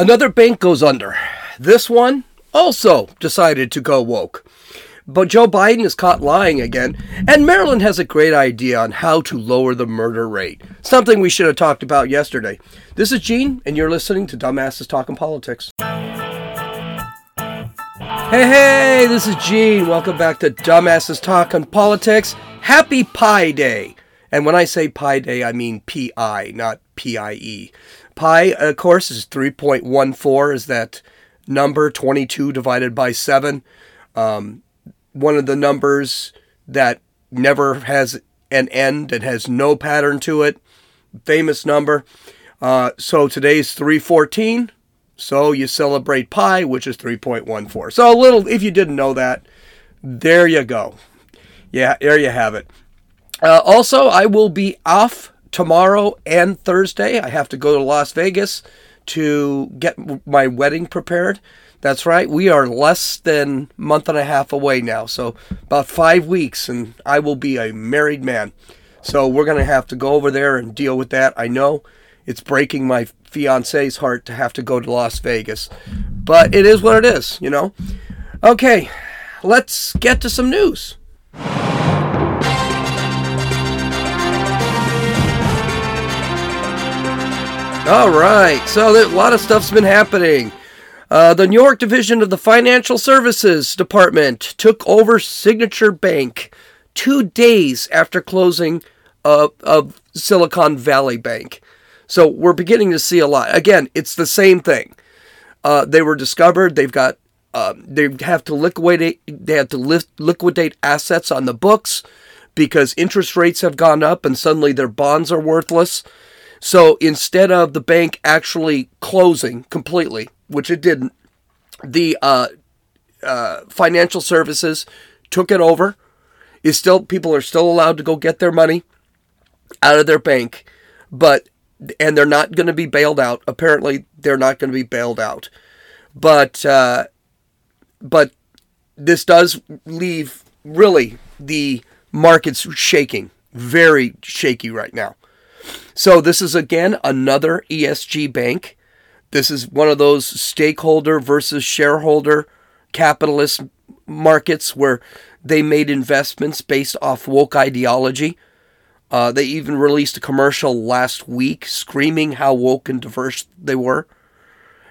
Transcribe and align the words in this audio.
Another 0.00 0.30
bank 0.30 0.60
goes 0.60 0.82
under. 0.82 1.14
This 1.58 1.90
one 1.90 2.24
also 2.54 3.10
decided 3.20 3.70
to 3.72 3.82
go 3.82 4.00
woke. 4.00 4.46
But 5.06 5.28
Joe 5.28 5.46
Biden 5.46 5.84
is 5.84 5.94
caught 5.94 6.22
lying 6.22 6.58
again, 6.58 6.96
and 7.28 7.44
Maryland 7.44 7.82
has 7.82 7.98
a 7.98 8.04
great 8.04 8.32
idea 8.32 8.80
on 8.80 8.92
how 8.92 9.20
to 9.20 9.36
lower 9.36 9.74
the 9.74 9.86
murder 9.86 10.26
rate. 10.26 10.62
Something 10.80 11.20
we 11.20 11.28
should 11.28 11.44
have 11.44 11.56
talked 11.56 11.82
about 11.82 12.08
yesterday. 12.08 12.58
This 12.94 13.12
is 13.12 13.20
Gene, 13.20 13.60
and 13.66 13.76
you're 13.76 13.90
listening 13.90 14.26
to 14.28 14.38
Dumbasses 14.38 14.88
Talking 14.88 15.16
Politics. 15.16 15.70
Hey, 15.78 15.98
hey, 18.30 19.06
this 19.06 19.26
is 19.26 19.36
Gene. 19.36 19.86
Welcome 19.86 20.16
back 20.16 20.40
to 20.40 20.48
Dumbasses 20.48 21.20
Talking 21.20 21.64
Politics. 21.64 22.32
Happy 22.62 23.04
Pi 23.04 23.50
Day. 23.50 23.96
And 24.32 24.46
when 24.46 24.54
I 24.54 24.64
say 24.64 24.88
Pi 24.88 25.18
Day, 25.18 25.44
I 25.44 25.52
mean 25.52 25.82
P-I, 25.82 26.52
not 26.54 26.80
P-I-E. 26.94 27.72
Pi, 28.20 28.52
of 28.52 28.76
course, 28.76 29.10
is 29.10 29.24
3.14, 29.24 30.54
is 30.54 30.66
that 30.66 31.00
number 31.46 31.90
22 31.90 32.52
divided 32.52 32.94
by 32.94 33.12
7. 33.12 33.62
Um, 34.14 34.62
one 35.14 35.38
of 35.38 35.46
the 35.46 35.56
numbers 35.56 36.34
that 36.68 37.00
never 37.30 37.76
has 37.76 38.20
an 38.50 38.68
end, 38.68 39.10
it 39.10 39.22
has 39.22 39.48
no 39.48 39.74
pattern 39.74 40.20
to 40.20 40.42
it. 40.42 40.60
Famous 41.24 41.64
number. 41.64 42.04
Uh, 42.60 42.90
so 42.98 43.26
today's 43.26 43.72
314. 43.72 44.70
So 45.16 45.52
you 45.52 45.66
celebrate 45.66 46.28
pi, 46.28 46.62
which 46.62 46.86
is 46.86 46.98
3.14. 46.98 47.90
So 47.90 48.12
a 48.12 48.20
little, 48.20 48.46
if 48.46 48.62
you 48.62 48.70
didn't 48.70 48.96
know 48.96 49.14
that, 49.14 49.46
there 50.02 50.46
you 50.46 50.62
go. 50.64 50.96
Yeah, 51.72 51.96
there 52.02 52.18
you 52.18 52.28
have 52.28 52.54
it. 52.54 52.68
Uh, 53.42 53.62
also, 53.64 54.08
I 54.08 54.26
will 54.26 54.50
be 54.50 54.76
off 54.84 55.32
tomorrow 55.50 56.14
and 56.26 56.58
Thursday. 56.60 57.18
I 57.18 57.28
have 57.28 57.48
to 57.50 57.56
go 57.56 57.76
to 57.76 57.82
Las 57.82 58.12
Vegas 58.12 58.62
to 59.06 59.66
get 59.78 60.26
my 60.26 60.46
wedding 60.46 60.86
prepared. 60.86 61.40
That's 61.80 62.04
right. 62.04 62.28
We 62.28 62.48
are 62.48 62.66
less 62.66 63.16
than 63.16 63.70
month 63.76 64.08
and 64.08 64.18
a 64.18 64.24
half 64.24 64.52
away 64.52 64.82
now. 64.82 65.06
So 65.06 65.34
about 65.62 65.86
five 65.86 66.26
weeks 66.26 66.68
and 66.68 66.94
I 67.06 67.18
will 67.20 67.36
be 67.36 67.56
a 67.56 67.72
married 67.72 68.22
man. 68.22 68.52
So 69.02 69.26
we're 69.26 69.46
going 69.46 69.56
to 69.56 69.64
have 69.64 69.86
to 69.88 69.96
go 69.96 70.12
over 70.12 70.30
there 70.30 70.58
and 70.58 70.74
deal 70.74 70.96
with 70.96 71.10
that. 71.10 71.32
I 71.36 71.48
know 71.48 71.82
it's 72.26 72.42
breaking 72.42 72.86
my 72.86 73.06
fiance's 73.24 73.96
heart 73.98 74.26
to 74.26 74.34
have 74.34 74.52
to 74.54 74.62
go 74.62 74.78
to 74.78 74.90
Las 74.90 75.18
Vegas, 75.20 75.70
but 75.88 76.54
it 76.54 76.66
is 76.66 76.82
what 76.82 77.02
it 77.02 77.04
is, 77.06 77.38
you 77.40 77.48
know? 77.48 77.72
Okay, 78.42 78.90
let's 79.42 79.94
get 79.94 80.20
to 80.20 80.28
some 80.28 80.50
news. 80.50 80.96
All 87.90 88.08
right, 88.08 88.64
so 88.68 88.94
a 88.94 89.08
lot 89.08 89.32
of 89.32 89.40
stuff's 89.40 89.72
been 89.72 89.82
happening. 89.82 90.52
Uh, 91.10 91.34
the 91.34 91.48
New 91.48 91.60
York 91.60 91.80
division 91.80 92.22
of 92.22 92.30
the 92.30 92.38
Financial 92.38 92.96
Services 92.96 93.74
Department 93.74 94.38
took 94.38 94.86
over 94.86 95.18
Signature 95.18 95.90
Bank 95.90 96.54
two 96.94 97.24
days 97.24 97.88
after 97.90 98.22
closing 98.22 98.84
of, 99.24 99.54
of 99.64 100.00
Silicon 100.14 100.78
Valley 100.78 101.16
Bank. 101.16 101.62
So 102.06 102.28
we're 102.28 102.52
beginning 102.52 102.92
to 102.92 103.00
see 103.00 103.18
a 103.18 103.26
lot. 103.26 103.56
Again, 103.56 103.88
it's 103.92 104.14
the 104.14 104.24
same 104.24 104.60
thing. 104.60 104.94
Uh, 105.64 105.84
they 105.84 106.00
were 106.00 106.14
discovered. 106.14 106.76
They've 106.76 106.92
got. 106.92 107.18
Uh, 107.52 107.74
they 107.76 108.08
have 108.20 108.44
to 108.44 108.54
liquidate. 108.54 109.20
They 109.26 109.54
have 109.54 109.70
to 109.70 109.78
li- 109.78 109.98
liquidate 110.16 110.76
assets 110.80 111.32
on 111.32 111.44
the 111.44 111.54
books 111.54 112.04
because 112.54 112.94
interest 112.96 113.34
rates 113.34 113.62
have 113.62 113.76
gone 113.76 114.04
up 114.04 114.24
and 114.24 114.38
suddenly 114.38 114.70
their 114.70 114.86
bonds 114.86 115.32
are 115.32 115.40
worthless. 115.40 116.04
So 116.60 116.96
instead 117.00 117.50
of 117.50 117.72
the 117.72 117.80
bank 117.80 118.20
actually 118.22 118.90
closing 119.00 119.64
completely, 119.64 120.28
which 120.46 120.70
it 120.70 120.80
didn't, 120.80 121.12
the 121.82 122.16
uh, 122.20 122.48
uh, 123.22 123.62
financial 123.68 124.20
services 124.20 124.86
took 125.30 125.50
it 125.50 125.60
over. 125.60 125.96
Is 126.62 126.76
still 126.76 127.02
people 127.02 127.34
are 127.34 127.40
still 127.40 127.70
allowed 127.70 127.96
to 127.96 128.02
go 128.02 128.16
get 128.16 128.38
their 128.38 128.52
money 128.52 128.82
out 129.82 129.98
of 129.98 130.06
their 130.06 130.18
bank, 130.18 130.70
but 131.10 131.48
and 131.98 132.16
they're 132.16 132.26
not 132.26 132.52
going 132.52 132.66
to 132.66 132.74
be 132.74 132.86
bailed 132.86 133.18
out. 133.18 133.42
Apparently, 133.48 134.04
they're 134.18 134.36
not 134.36 134.58
going 134.58 134.70
to 134.70 134.74
be 134.74 134.82
bailed 134.82 135.18
out, 135.18 135.48
but 136.14 136.64
uh, 136.66 137.04
but 138.02 138.32
this 138.96 139.24
does 139.24 139.62
leave 139.86 140.44
really 140.64 141.16
the 141.38 141.82
markets 142.12 142.70
shaking, 142.74 143.30
very 143.54 144.14
shaky 144.22 144.70
right 144.70 144.92
now. 144.92 145.16
So 145.94 146.20
this 146.20 146.40
is 146.40 146.54
again 146.54 146.98
another 147.02 147.64
ESG 147.70 148.32
bank. 148.32 148.76
This 149.30 149.50
is 149.50 149.68
one 149.68 149.88
of 149.88 149.98
those 149.98 150.26
stakeholder 150.26 151.20
versus 151.20 151.64
shareholder 151.64 152.46
capitalist 152.92 153.62
markets 154.06 154.74
where 154.74 155.00
they 155.44 155.62
made 155.62 155.88
investments 155.88 156.60
based 156.60 156.96
off 157.00 157.28
woke 157.28 157.56
ideology. 157.56 158.36
Uh, 159.10 159.32
they 159.32 159.44
even 159.44 159.76
released 159.76 160.16
a 160.16 160.20
commercial 160.20 160.84
last 160.84 161.28
week 161.28 161.64
screaming 161.66 162.32
how 162.32 162.54
woke 162.54 162.88
and 162.88 163.00
diverse 163.00 163.46
they 163.60 163.74
were. 163.74 164.06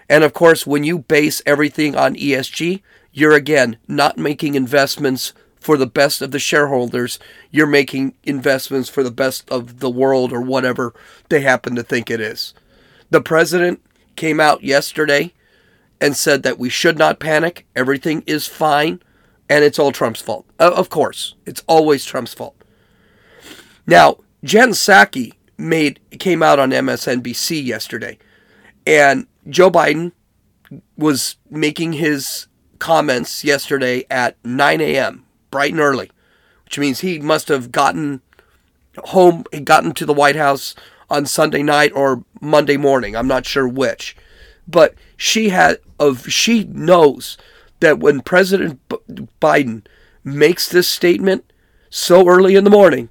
And 0.10 0.24
of 0.24 0.34
course, 0.34 0.66
when 0.66 0.84
you 0.84 1.00
base 1.00 1.42
everything 1.46 1.96
on 1.96 2.16
ESG, 2.16 2.82
you're 3.14 3.34
again 3.34 3.78
not 3.88 4.18
making 4.18 4.56
investments 4.56 5.34
for 5.60 5.78
the 5.78 5.88
best 5.88 6.22
of 6.22 6.32
the 6.32 6.40
shareholders. 6.40 7.20
You're 7.52 7.68
making 7.68 8.16
investments 8.24 8.90
for 8.90 9.04
the 9.04 9.12
best 9.12 9.50
of 9.50 9.80
the 9.80 9.90
world 9.90 10.32
or 10.32 10.42
whatever 10.42 10.94
they 11.30 11.42
happen 11.42 11.76
to 11.76 11.84
think 11.84 12.10
it 12.10 12.22
is. 12.22 12.54
The 13.10 13.22
president 13.22 13.82
came 14.16 14.40
out 14.40 14.64
yesterday 14.64 15.34
and 16.02 16.16
said 16.16 16.44
that 16.44 16.60
we 16.60 16.70
should 16.70 16.98
not 16.98 17.20
panic. 17.20 17.66
Everything 17.76 18.24
is 18.26 18.48
fine. 18.48 19.02
And 19.50 19.64
it's 19.64 19.80
all 19.80 19.92
Trump's 19.92 20.22
fault. 20.22 20.46
Uh, 20.60 20.72
of 20.76 20.90
course, 20.90 21.36
it's 21.46 21.64
always 21.68 22.06
Trump's 22.06 22.36
fault. 22.36 22.56
Now, 23.88 24.18
Jen 24.44 24.70
Psaki 24.70 25.34
made 25.58 26.00
came 26.20 26.44
out 26.44 26.60
on 26.60 26.70
MSNBC 26.70 27.66
yesterday, 27.66 28.20
and 28.86 29.26
Joe 29.50 29.72
Biden 29.72 30.12
was 30.96 31.38
making 31.50 31.94
his 31.94 32.46
comments 32.78 33.44
yesterday 33.44 34.06
at 34.12 34.38
9 34.46 34.82
a.m 34.82 35.26
bright 35.52 35.72
and 35.72 35.80
early, 35.80 36.12
which 36.66 36.80
means 36.80 37.00
he 37.00 37.20
must 37.20 37.48
have 37.48 37.72
gotten 37.72 38.22
home, 38.98 39.44
he 39.52 39.60
gotten 39.60 39.94
to 39.94 40.06
the 40.06 40.14
White 40.14 40.36
House 40.36 40.76
on 41.10 41.26
Sunday 41.26 41.64
night 41.64 41.92
or 41.94 42.24
Monday 42.42 42.78
morning. 42.78 43.16
I'm 43.16 43.28
not 43.28 43.46
sure 43.46 43.68
which, 43.68 44.16
but 44.68 44.96
she 45.18 45.50
had 45.50 45.80
of 46.00 46.30
she 46.30 46.64
knows 46.66 47.38
that 47.80 48.00
when 48.00 48.22
President 48.22 48.80
Biden 49.42 49.86
makes 50.24 50.70
this 50.70 50.88
statement 50.88 51.52
so 51.90 52.28
early 52.28 52.56
in 52.56 52.64
the 52.64 52.70
morning, 52.70 53.10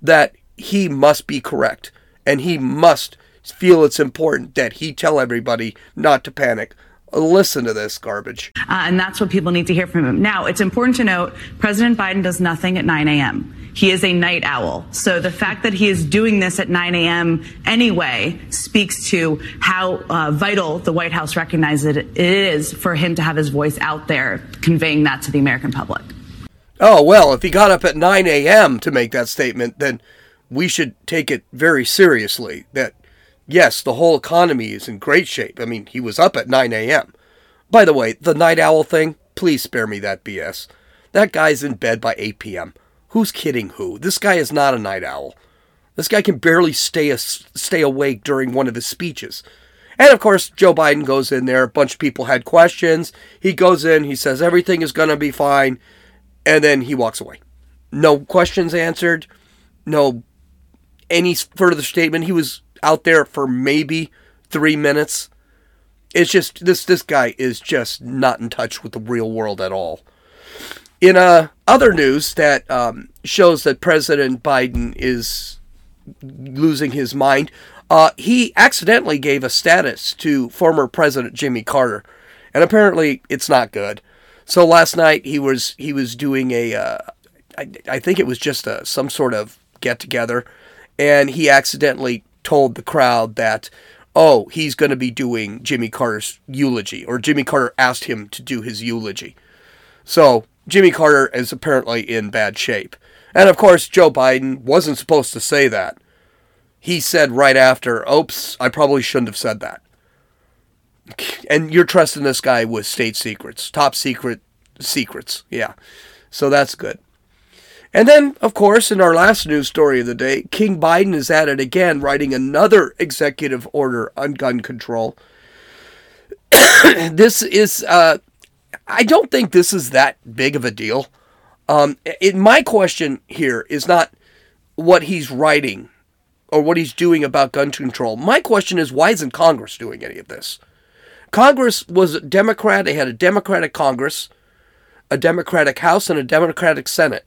that 0.00 0.34
he 0.56 0.88
must 0.88 1.26
be 1.26 1.40
correct 1.40 1.90
and 2.26 2.40
he 2.40 2.58
must 2.58 3.16
feel 3.42 3.84
it's 3.84 3.98
important 3.98 4.54
that 4.54 4.74
he 4.74 4.92
tell 4.92 5.18
everybody 5.18 5.74
not 5.96 6.22
to 6.24 6.30
panic 6.30 6.74
Listen 7.12 7.64
to 7.64 7.72
this 7.72 7.98
garbage. 7.98 8.52
Uh, 8.56 8.84
and 8.86 8.98
that's 8.98 9.20
what 9.20 9.30
people 9.30 9.52
need 9.52 9.66
to 9.66 9.74
hear 9.74 9.86
from 9.86 10.04
him. 10.04 10.22
Now, 10.22 10.46
it's 10.46 10.60
important 10.60 10.96
to 10.96 11.04
note 11.04 11.34
President 11.58 11.98
Biden 11.98 12.22
does 12.22 12.40
nothing 12.40 12.78
at 12.78 12.84
9 12.84 13.08
a.m. 13.08 13.56
He 13.74 13.90
is 13.90 14.04
a 14.04 14.12
night 14.12 14.42
owl. 14.44 14.84
So 14.90 15.20
the 15.20 15.30
fact 15.30 15.62
that 15.62 15.72
he 15.72 15.88
is 15.88 16.04
doing 16.04 16.40
this 16.40 16.58
at 16.58 16.68
9 16.68 16.94
a.m. 16.94 17.44
anyway 17.64 18.38
speaks 18.50 19.08
to 19.10 19.40
how 19.60 19.96
uh, 20.08 20.30
vital 20.32 20.78
the 20.78 20.92
White 20.92 21.12
House 21.12 21.36
recognizes 21.36 21.96
it 21.96 22.18
is 22.18 22.72
for 22.72 22.94
him 22.94 23.14
to 23.14 23.22
have 23.22 23.36
his 23.36 23.48
voice 23.48 23.78
out 23.80 24.08
there, 24.08 24.38
conveying 24.60 25.04
that 25.04 25.22
to 25.22 25.30
the 25.30 25.38
American 25.38 25.72
public. 25.72 26.02
Oh, 26.80 27.02
well, 27.02 27.32
if 27.32 27.42
he 27.42 27.50
got 27.50 27.70
up 27.70 27.84
at 27.84 27.96
9 27.96 28.26
a.m. 28.26 28.80
to 28.80 28.90
make 28.90 29.12
that 29.12 29.28
statement, 29.28 29.78
then 29.78 30.00
we 30.50 30.66
should 30.66 30.94
take 31.06 31.30
it 31.30 31.44
very 31.52 31.84
seriously 31.84 32.64
that 32.72 32.94
yes, 33.52 33.82
the 33.82 33.94
whole 33.94 34.16
economy 34.16 34.72
is 34.72 34.88
in 34.88 34.98
great 34.98 35.28
shape. 35.28 35.60
I 35.60 35.64
mean, 35.64 35.86
he 35.86 36.00
was 36.00 36.18
up 36.18 36.36
at 36.36 36.48
9 36.48 36.72
a.m. 36.72 37.14
By 37.70 37.84
the 37.84 37.92
way, 37.92 38.12
the 38.12 38.34
night 38.34 38.58
owl 38.58 38.84
thing, 38.84 39.16
please 39.34 39.62
spare 39.62 39.86
me 39.86 39.98
that 40.00 40.24
BS. 40.24 40.66
That 41.12 41.32
guy's 41.32 41.62
in 41.62 41.74
bed 41.74 42.00
by 42.00 42.14
8 42.18 42.38
p.m. 42.38 42.74
Who's 43.08 43.32
kidding 43.32 43.70
who? 43.70 43.98
This 43.98 44.18
guy 44.18 44.34
is 44.34 44.52
not 44.52 44.74
a 44.74 44.78
night 44.78 45.04
owl. 45.04 45.34
This 45.96 46.08
guy 46.08 46.22
can 46.22 46.38
barely 46.38 46.72
stay 46.72 47.10
a, 47.10 47.18
stay 47.18 47.80
awake 47.80 48.22
during 48.22 48.52
one 48.52 48.68
of 48.68 48.74
his 48.74 48.86
speeches. 48.86 49.42
And 49.98 50.12
of 50.12 50.20
course, 50.20 50.48
Joe 50.50 50.74
Biden 50.74 51.04
goes 51.04 51.30
in 51.30 51.44
there. 51.44 51.64
A 51.64 51.68
bunch 51.68 51.94
of 51.94 51.98
people 51.98 52.26
had 52.26 52.44
questions. 52.44 53.12
He 53.38 53.52
goes 53.52 53.84
in, 53.84 54.04
he 54.04 54.16
says 54.16 54.40
everything 54.40 54.82
is 54.82 54.92
going 54.92 55.10
to 55.10 55.16
be 55.16 55.30
fine, 55.30 55.78
and 56.46 56.64
then 56.64 56.82
he 56.82 56.94
walks 56.94 57.20
away. 57.20 57.40
No 57.92 58.20
questions 58.20 58.72
answered, 58.72 59.26
no 59.84 60.22
any 61.10 61.34
further 61.34 61.82
statement. 61.82 62.24
He 62.24 62.32
was 62.32 62.62
out 62.82 63.04
there 63.04 63.24
for 63.24 63.46
maybe 63.46 64.10
three 64.48 64.76
minutes. 64.76 65.30
It's 66.14 66.30
just 66.30 66.64
this 66.64 66.84
this 66.84 67.02
guy 67.02 67.34
is 67.38 67.60
just 67.60 68.02
not 68.02 68.40
in 68.40 68.50
touch 68.50 68.82
with 68.82 68.92
the 68.92 69.00
real 69.00 69.30
world 69.30 69.60
at 69.60 69.72
all. 69.72 70.00
In 71.00 71.16
uh, 71.16 71.48
other 71.66 71.92
news 71.92 72.34
that 72.34 72.70
um, 72.70 73.08
shows 73.24 73.62
that 73.62 73.80
President 73.80 74.42
Biden 74.42 74.92
is 74.96 75.60
losing 76.22 76.90
his 76.90 77.14
mind, 77.14 77.50
uh, 77.88 78.10
he 78.16 78.52
accidentally 78.56 79.18
gave 79.18 79.42
a 79.42 79.50
status 79.50 80.12
to 80.14 80.50
former 80.50 80.86
President 80.86 81.34
Jimmy 81.34 81.62
Carter, 81.62 82.04
and 82.52 82.62
apparently 82.62 83.22
it's 83.28 83.48
not 83.48 83.72
good. 83.72 84.02
So 84.44 84.66
last 84.66 84.96
night 84.96 85.24
he 85.24 85.38
was 85.38 85.74
he 85.78 85.92
was 85.92 86.16
doing 86.16 86.50
a, 86.50 86.74
uh, 86.74 86.98
I, 87.56 87.70
I 87.88 87.98
think 87.98 88.18
it 88.18 88.26
was 88.26 88.38
just 88.38 88.66
a, 88.66 88.84
some 88.84 89.08
sort 89.08 89.32
of 89.32 89.58
get 89.80 90.00
together, 90.00 90.44
and 90.98 91.30
he 91.30 91.48
accidentally 91.48 92.24
told 92.44 92.74
the 92.74 92.82
crowd 92.82 93.36
that, 93.36 93.70
oh, 94.14 94.46
he's 94.46 94.74
going 94.74 94.90
to 94.90 94.96
be 94.96 95.10
doing 95.10 95.62
Jimmy 95.62 95.88
Carter's 95.88 96.40
eulogy, 96.46 97.04
or 97.04 97.18
Jimmy 97.18 97.44
Carter 97.44 97.74
asked 97.78 98.04
him 98.04 98.28
to 98.30 98.42
do 98.42 98.62
his 98.62 98.82
eulogy. 98.82 99.36
So 100.04 100.44
Jimmy 100.66 100.90
Carter 100.90 101.28
is 101.28 101.52
apparently 101.52 102.00
in 102.00 102.30
bad 102.30 102.58
shape. 102.58 102.96
And 103.34 103.48
of 103.48 103.56
course, 103.56 103.88
Joe 103.88 104.10
Biden 104.10 104.60
wasn't 104.60 104.98
supposed 104.98 105.32
to 105.32 105.40
say 105.40 105.68
that 105.68 105.98
he 106.80 106.98
said 106.98 107.30
right 107.30 107.56
after, 107.56 108.08
"Oops, 108.10 108.56
I 108.58 108.70
probably 108.70 109.02
shouldn't 109.02 109.28
have 109.28 109.36
said 109.36 109.60
that." 109.60 109.82
And 111.50 111.74
you're 111.74 111.84
trusting 111.84 112.22
this 112.22 112.40
guy 112.40 112.64
with 112.64 112.86
state 112.86 113.16
secrets, 113.16 113.72
top 113.72 113.96
secret 113.96 114.40
secrets. 114.78 115.42
Yeah. 115.50 115.72
So 116.30 116.48
that's 116.48 116.76
good. 116.76 117.00
And 117.92 118.06
then, 118.06 118.36
of 118.40 118.54
course, 118.54 118.92
in 118.92 119.00
our 119.00 119.14
last 119.14 119.46
news 119.46 119.66
story 119.66 120.00
of 120.00 120.06
the 120.06 120.14
day, 120.14 120.44
King 120.50 120.80
Biden 120.80 121.14
is 121.14 121.30
at 121.30 121.48
it 121.48 121.58
again, 121.58 122.00
writing 122.00 122.32
another 122.32 122.94
executive 122.98 123.66
order 123.72 124.12
on 124.16 124.34
gun 124.34 124.60
control. 124.60 125.16
this 127.10 127.42
is, 127.42 127.84
uh, 127.88 128.18
I 128.86 129.02
don't 129.02 129.30
think 129.30 129.50
this 129.50 129.72
is 129.72 129.90
that 129.90 130.18
big 130.36 130.54
of 130.54 130.64
a 130.64 130.70
deal. 130.70 131.06
Um, 131.68 131.98
it, 132.04 132.36
my 132.36 132.62
question 132.62 133.20
here 133.26 133.66
is 133.68 133.88
not 133.88 134.12
what 134.76 135.04
he's 135.04 135.30
writing 135.30 135.88
or 136.48 136.62
what 136.62 136.76
he's 136.76 136.92
doing 136.92 137.24
about 137.24 137.52
gun 137.52 137.72
control. 137.72 138.16
My 138.16 138.40
question 138.40 138.78
is 138.78 138.92
why 138.92 139.10
isn't 139.10 139.32
Congress 139.32 139.76
doing 139.76 140.04
any 140.04 140.18
of 140.18 140.28
this? 140.28 140.60
Congress 141.32 141.86
was 141.88 142.14
a 142.14 142.20
Democrat, 142.20 142.84
they 142.84 142.94
had 142.94 143.06
a 143.08 143.12
Democratic 143.12 143.72
Congress, 143.72 144.28
a 145.10 145.16
Democratic 145.16 145.80
House, 145.80 146.10
and 146.10 146.18
a 146.18 146.24
Democratic 146.24 146.88
Senate 146.88 147.24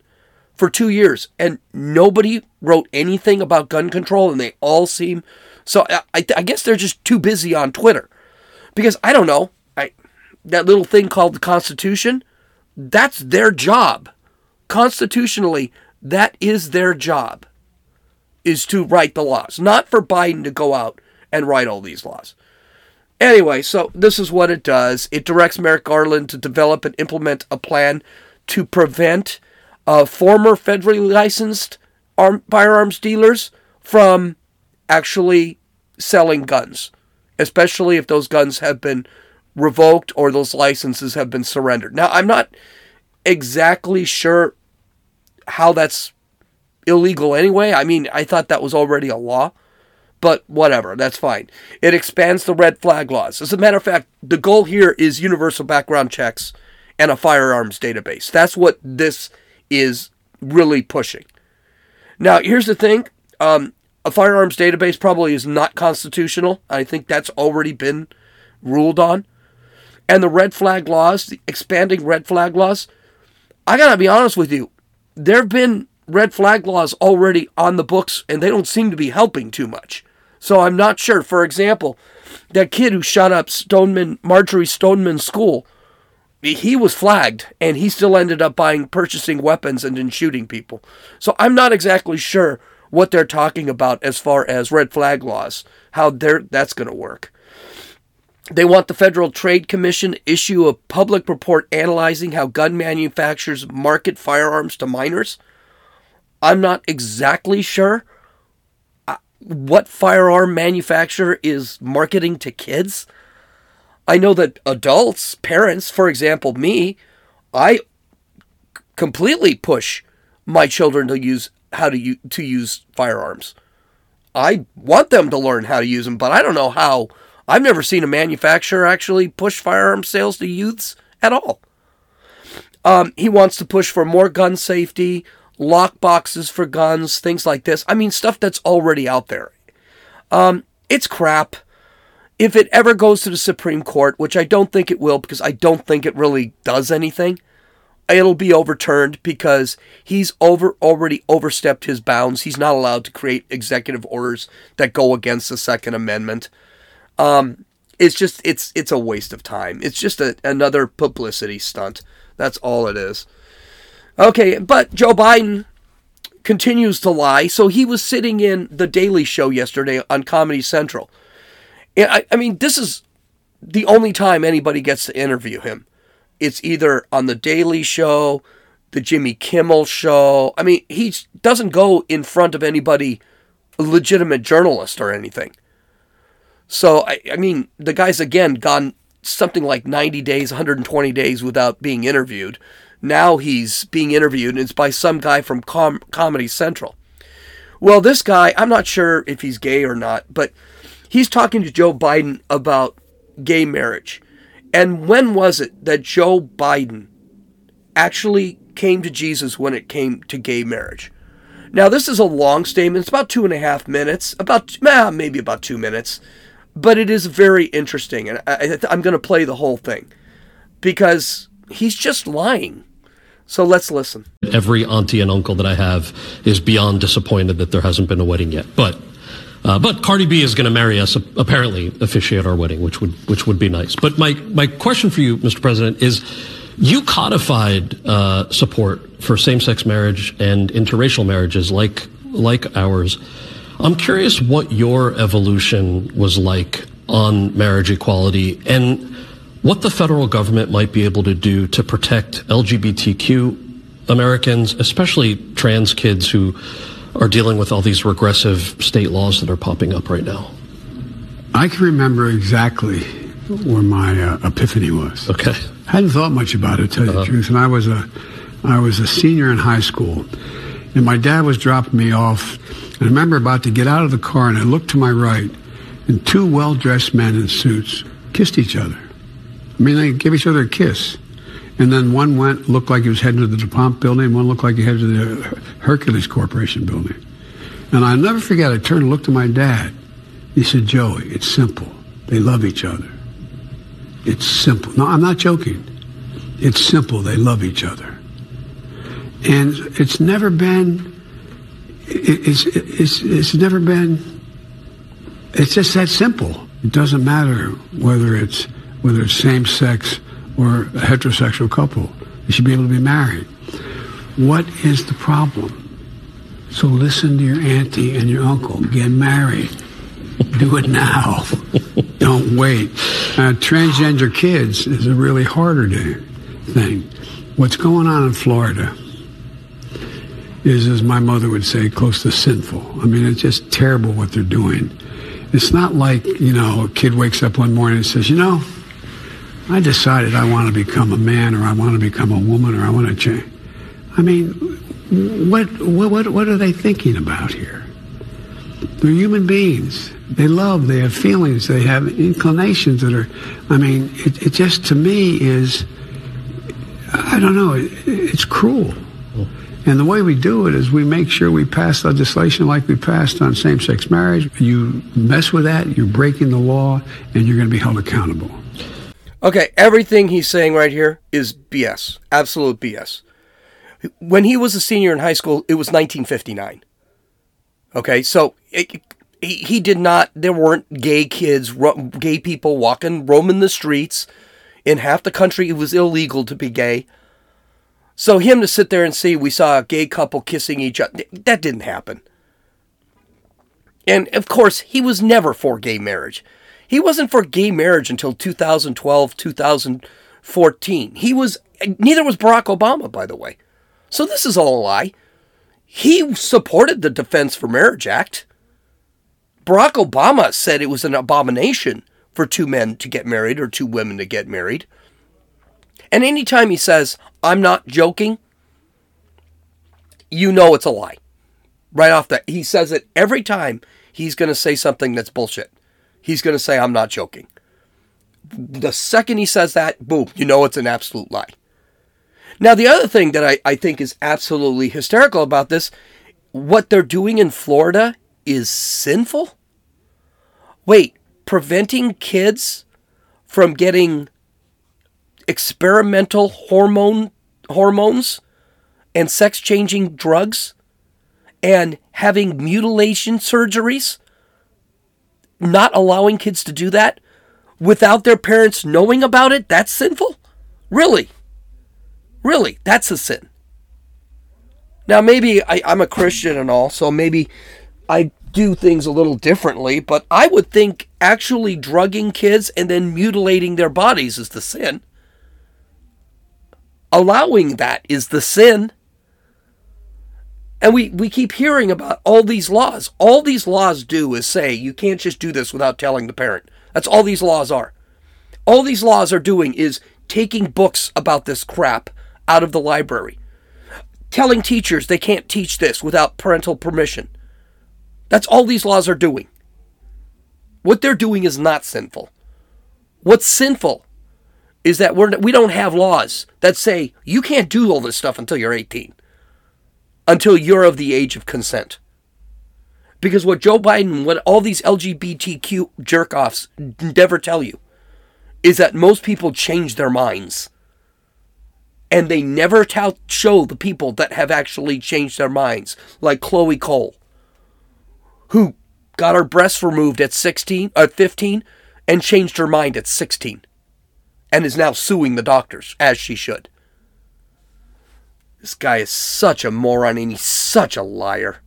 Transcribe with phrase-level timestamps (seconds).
[0.55, 5.23] for two years, and nobody wrote anything about gun control, and they all seem
[5.65, 5.85] so.
[5.89, 8.09] I, I guess they're just too busy on Twitter,
[8.75, 9.49] because I don't know.
[9.75, 9.91] I
[10.45, 12.23] that little thing called the Constitution,
[12.77, 14.09] that's their job.
[14.67, 15.71] Constitutionally,
[16.01, 17.45] that is their job
[18.43, 20.99] is to write the laws, not for Biden to go out
[21.31, 22.35] and write all these laws.
[23.19, 27.45] Anyway, so this is what it does it directs Merrick Garland to develop and implement
[27.49, 28.03] a plan
[28.47, 29.39] to prevent
[29.87, 31.77] uh, former federally licensed
[32.17, 34.35] arm, firearms dealers from
[34.89, 35.59] actually
[35.97, 36.91] selling guns,
[37.39, 39.05] especially if those guns have been
[39.55, 41.95] revoked or those licenses have been surrendered.
[41.95, 42.49] Now, I'm not
[43.25, 44.55] exactly sure
[45.47, 46.13] how that's
[46.87, 47.73] illegal anyway.
[47.73, 49.51] I mean, I thought that was already a law,
[50.21, 51.49] but whatever, that's fine.
[51.81, 53.41] It expands the red flag laws.
[53.41, 56.53] As a matter of fact, the goal here is universal background checks
[56.97, 58.31] and a firearms database.
[58.31, 59.29] That's what this
[59.79, 60.09] is
[60.41, 61.25] really pushing.
[62.19, 63.07] Now, here's the thing
[63.39, 63.73] um,
[64.05, 66.61] a firearms database probably is not constitutional.
[66.69, 68.07] I think that's already been
[68.61, 69.25] ruled on.
[70.07, 72.87] And the red flag laws, the expanding red flag laws,
[73.65, 74.69] I gotta be honest with you,
[75.15, 78.97] there have been red flag laws already on the books and they don't seem to
[78.97, 80.03] be helping too much.
[80.39, 81.21] So I'm not sure.
[81.21, 81.97] For example,
[82.51, 85.65] that kid who shot up Stoneman Marjory Stoneman's school,
[86.43, 90.83] he was flagged and he still ended up buying purchasing weapons and then shooting people.
[91.17, 92.59] So I'm not exactly sure
[92.89, 96.95] what they're talking about as far as red flag laws, how they're, that's going to
[96.95, 97.31] work.
[98.51, 104.19] They want the Federal Trade Commission issue a public report analyzing how gun manufacturers market
[104.19, 105.37] firearms to minors.
[106.41, 108.03] I'm not exactly sure
[109.07, 113.07] uh, what firearm manufacturer is marketing to kids.
[114.07, 116.97] I know that adults, parents, for example, me,
[117.53, 117.79] I
[118.95, 120.03] completely push
[120.45, 123.55] my children to use how to to use firearms.
[124.35, 127.07] I want them to learn how to use them, but I don't know how.
[127.47, 131.59] I've never seen a manufacturer actually push firearm sales to youths at all.
[132.85, 135.25] Um, he wants to push for more gun safety,
[135.57, 137.83] lock boxes for guns, things like this.
[137.87, 139.51] I mean, stuff that's already out there.
[140.31, 141.55] Um, it's crap.
[142.43, 145.39] If it ever goes to the Supreme Court, which I don't think it will because
[145.39, 147.39] I don't think it really does anything,
[148.09, 152.41] it'll be overturned because he's over already overstepped his bounds.
[152.41, 156.49] He's not allowed to create executive orders that go against the Second Amendment.
[157.17, 157.63] Um,
[157.97, 159.79] it's just it's it's a waste of time.
[159.81, 162.01] It's just a, another publicity stunt.
[162.35, 163.25] That's all it is.
[164.19, 165.63] Okay, but Joe Biden
[166.43, 167.47] continues to lie.
[167.47, 171.09] So he was sitting in The Daily Show yesterday on Comedy Central.
[171.95, 173.03] And I, I mean, this is
[173.61, 175.85] the only time anybody gets to interview him.
[176.39, 178.41] It's either on The Daily Show,
[178.91, 180.53] The Jimmy Kimmel Show.
[180.57, 183.21] I mean, he doesn't go in front of anybody,
[183.77, 185.55] legitimate journalist or anything.
[186.67, 191.81] So, I, I mean, the guy's again gone something like 90 days, 120 days without
[191.81, 192.57] being interviewed.
[193.01, 196.95] Now he's being interviewed, and it's by some guy from Com- Comedy Central.
[197.79, 200.53] Well, this guy, I'm not sure if he's gay or not, but
[201.13, 202.97] he's talking to Joe Biden about
[203.43, 204.19] gay marriage.
[204.73, 207.05] And when was it that Joe Biden
[207.95, 211.11] actually came to Jesus when it came to gay marriage?
[211.71, 213.03] Now, this is a long statement.
[213.03, 216.19] It's about two and a half minutes, about maybe about two minutes,
[216.75, 218.27] but it is very interesting.
[218.27, 220.11] And I, I'm going to play the whole thing
[220.81, 222.85] because he's just lying.
[223.45, 224.25] So let's listen.
[224.51, 226.11] Every auntie and uncle that I have
[226.43, 228.65] is beyond disappointed that there hasn't been a wedding yet.
[228.75, 228.99] But
[229.65, 233.11] Uh, but Cardi B is going to marry us, apparently officiate our wedding, which would
[233.29, 233.95] which would be nice.
[233.95, 235.61] But my my question for you, Mr.
[235.61, 236.23] President, is
[236.77, 243.17] you codified uh, support for same-sex marriage and interracial marriages like like ours.
[243.79, 249.15] I'm curious what your evolution was like on marriage equality and
[249.61, 253.79] what the federal government might be able to do to protect LGBTQ
[254.09, 256.55] Americans, especially trans kids who
[257.15, 260.51] are dealing with all these regressive state laws that are popping up right now?
[261.53, 263.01] I can remember exactly
[263.47, 265.29] where my uh, epiphany was.
[265.29, 265.53] Okay.
[265.87, 267.19] I hadn't thought much about it, to tell you uh-huh.
[267.19, 267.49] the truth.
[267.49, 268.09] And I was a,
[268.63, 270.25] I was a senior in high school,
[270.95, 272.57] and my dad was dropping me off.
[272.93, 275.11] And I remember about to get out of the car, and I looked to my
[275.11, 275.51] right,
[276.07, 278.03] and two well-dressed men in suits
[278.33, 278.97] kissed each other.
[279.77, 281.17] I mean, they gave each other a kiss.
[281.83, 284.47] And then one went, looked like he was heading to the DuPont building, and one
[284.47, 287.25] looked like he headed to the Hercules Corporation building.
[287.91, 289.93] And I'll never forget, I turned and looked at my dad.
[290.55, 291.89] He said, Joey, it's simple.
[292.27, 293.11] They love each other.
[294.23, 294.93] It's simple.
[294.93, 295.85] No, I'm not joking.
[296.59, 297.19] It's simple.
[297.19, 298.17] They love each other.
[299.43, 301.21] And it's never been,
[302.07, 304.39] it's, it's, it's never been,
[305.53, 306.65] it's just that simple.
[306.81, 308.69] It doesn't matter whether it's,
[309.01, 310.21] whether it's same sex
[310.57, 312.11] or a heterosexual couple.
[312.45, 313.47] They should be able to be married.
[314.37, 315.79] What is the problem?
[316.71, 318.81] So listen to your auntie and your uncle.
[318.81, 319.69] Get married.
[320.57, 321.43] Do it now.
[322.17, 322.89] Don't wait.
[323.37, 325.87] Uh, transgender kids is a really harder
[326.65, 327.01] thing.
[327.55, 328.95] What's going on in Florida
[330.63, 332.81] is, as my mother would say, close to sinful.
[333.01, 334.89] I mean, it's just terrible what they're doing.
[335.51, 338.61] It's not like, you know, a kid wakes up one morning and says, you know,
[339.69, 342.75] I decided I want to become a man or I want to become a woman
[342.75, 343.49] or I want to change.
[344.17, 344.51] I mean,
[345.49, 347.85] what, what, what are they thinking about here?
[348.97, 350.11] They're human beings.
[350.29, 353.27] They love, they have feelings, they have inclinations that are,
[353.69, 355.85] I mean, it, it just to me is,
[357.13, 358.93] I don't know, it, it's cruel.
[359.85, 362.95] And the way we do it is we make sure we pass legislation like we
[362.95, 364.49] passed on same sex marriage.
[364.59, 367.01] You mess with that, you're breaking the law,
[367.33, 368.49] and you're going to be held accountable.
[369.43, 372.19] Okay, everything he's saying right here is BS.
[372.31, 373.23] Absolute BS.
[374.19, 376.83] When he was a senior in high school, it was 1959.
[377.93, 379.01] Okay, so it,
[379.41, 381.73] he, he did not, there weren't gay kids,
[382.19, 384.27] gay people walking, roaming the streets.
[384.85, 387.05] In half the country, it was illegal to be gay.
[388.15, 391.23] So him to sit there and say we saw a gay couple kissing each other,
[391.33, 392.21] that didn't happen.
[394.07, 396.45] And of course, he was never for gay marriage.
[396.93, 401.15] He wasn't for gay marriage until 2012, 2014.
[401.15, 401.57] He was,
[401.97, 403.57] neither was Barack Obama, by the way.
[404.11, 405.11] So this is all a lie.
[405.83, 408.45] He supported the Defense for Marriage Act.
[409.65, 413.87] Barack Obama said it was an abomination for two men to get married or two
[413.87, 414.85] women to get married.
[416.11, 418.37] And anytime he says, I'm not joking,
[420.29, 421.17] you know it's a lie.
[421.91, 423.81] Right off the He says it every time
[424.11, 425.73] he's going to say something that's bullshit
[426.23, 427.47] he's going to say, I'm not joking.
[428.49, 431.49] The second he says that, boom, you know it's an absolute lie.
[432.59, 435.91] Now, the other thing that I, I think is absolutely hysterical about this
[436.51, 438.15] what they're doing in Florida
[438.45, 439.57] is sinful?
[440.85, 442.85] Wait, preventing kids
[443.45, 444.29] from getting
[445.47, 447.31] experimental hormone
[447.69, 448.39] hormones
[449.15, 450.73] and sex changing drugs
[451.61, 454.19] and having mutilation surgeries
[455.71, 457.19] not allowing kids to do that
[457.79, 460.37] without their parents knowing about it, that's sinful?
[460.89, 461.29] Really?
[462.43, 462.79] Really?
[462.83, 463.49] That's a sin.
[465.07, 467.49] Now, maybe I, am a Christian and all, so maybe
[468.07, 473.13] I do things a little differently, but I would think actually drugging kids and then
[473.13, 475.01] mutilating their bodies is the sin.
[477.11, 478.91] Allowing that is the sin.
[480.83, 483.11] And we, we keep hearing about all these laws.
[483.17, 486.69] All these laws do is say you can't just do this without telling the parent.
[486.93, 487.93] That's all these laws are.
[488.65, 492.09] All these laws are doing is taking books about this crap
[492.49, 493.39] out of the library,
[494.29, 497.29] telling teachers they can't teach this without parental permission.
[498.27, 499.47] That's all these laws are doing.
[500.81, 502.27] What they're doing is not sinful.
[503.21, 504.05] What's sinful
[504.83, 508.37] is that we're, we don't have laws that say you can't do all this stuff
[508.37, 509.13] until you're 18
[510.27, 511.99] until you're of the age of consent.
[513.19, 516.67] Because what Joe Biden, what all these LGBTQ jerk offs
[517.01, 517.79] never tell you
[518.63, 520.69] is that most people change their minds.
[522.09, 522.85] And they never
[523.27, 527.15] show the people that have actually changed their minds, like Chloe Cole,
[528.49, 528.75] who
[529.17, 531.63] got her breasts removed at 16, uh, 15,
[532.07, 533.63] and changed her mind at 16,
[534.51, 536.69] and is now suing the doctors, as she should.
[538.63, 541.57] This guy is such a moron and he's such a liar.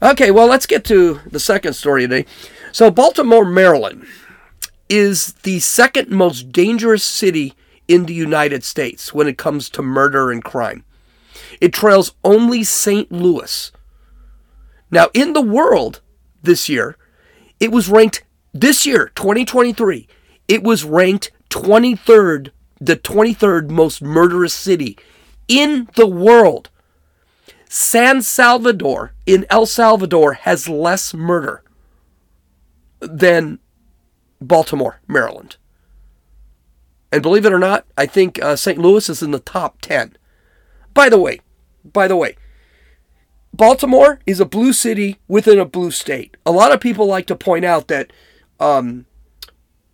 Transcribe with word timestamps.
Okay, 0.00 0.30
well, 0.30 0.46
let's 0.46 0.64
get 0.64 0.82
to 0.86 1.20
the 1.30 1.38
second 1.38 1.74
story 1.74 2.08
today. 2.08 2.24
So, 2.72 2.90
Baltimore, 2.90 3.44
Maryland 3.44 4.06
is 4.88 5.34
the 5.42 5.58
second 5.58 6.08
most 6.08 6.50
dangerous 6.50 7.04
city 7.04 7.52
in 7.88 8.06
the 8.06 8.14
United 8.14 8.64
States 8.64 9.12
when 9.12 9.28
it 9.28 9.36
comes 9.36 9.68
to 9.68 9.82
murder 9.82 10.30
and 10.30 10.42
crime. 10.42 10.82
It 11.60 11.74
trails 11.74 12.12
only 12.24 12.64
St. 12.64 13.12
Louis. 13.12 13.70
Now, 14.90 15.08
in 15.12 15.34
the 15.34 15.42
world 15.42 16.00
this 16.42 16.70
year, 16.70 16.96
it 17.60 17.70
was 17.70 17.90
ranked, 17.90 18.24
this 18.54 18.86
year, 18.86 19.12
2023, 19.14 20.08
it 20.48 20.62
was 20.62 20.84
ranked 20.84 21.32
23rd, 21.50 22.48
the 22.80 22.96
23rd 22.96 23.68
most 23.68 24.00
murderous 24.00 24.54
city 24.54 24.96
in 25.48 25.88
the 25.96 26.06
world. 26.06 26.70
San 27.68 28.22
Salvador 28.22 29.12
in 29.26 29.44
El 29.50 29.66
Salvador 29.66 30.34
has 30.34 30.68
less 30.68 31.12
murder 31.12 31.62
than 33.00 33.58
Baltimore, 34.40 35.00
Maryland. 35.06 35.56
And 37.12 37.22
believe 37.22 37.46
it 37.46 37.52
or 37.52 37.58
not, 37.58 37.86
I 37.96 38.06
think 38.06 38.42
uh, 38.42 38.56
St. 38.56 38.78
Louis 38.78 39.08
is 39.08 39.22
in 39.22 39.30
the 39.30 39.38
top 39.38 39.80
10. 39.80 40.16
By 40.94 41.08
the 41.08 41.18
way, 41.18 41.40
by 41.84 42.08
the 42.08 42.16
way, 42.16 42.36
Baltimore 43.52 44.20
is 44.26 44.40
a 44.40 44.44
blue 44.44 44.72
city 44.72 45.18
within 45.26 45.58
a 45.58 45.64
blue 45.64 45.90
state. 45.90 46.36
A 46.44 46.52
lot 46.52 46.72
of 46.72 46.80
people 46.80 47.06
like 47.06 47.26
to 47.26 47.36
point 47.36 47.64
out 47.64 47.88
that 47.88 48.12
um, 48.60 49.06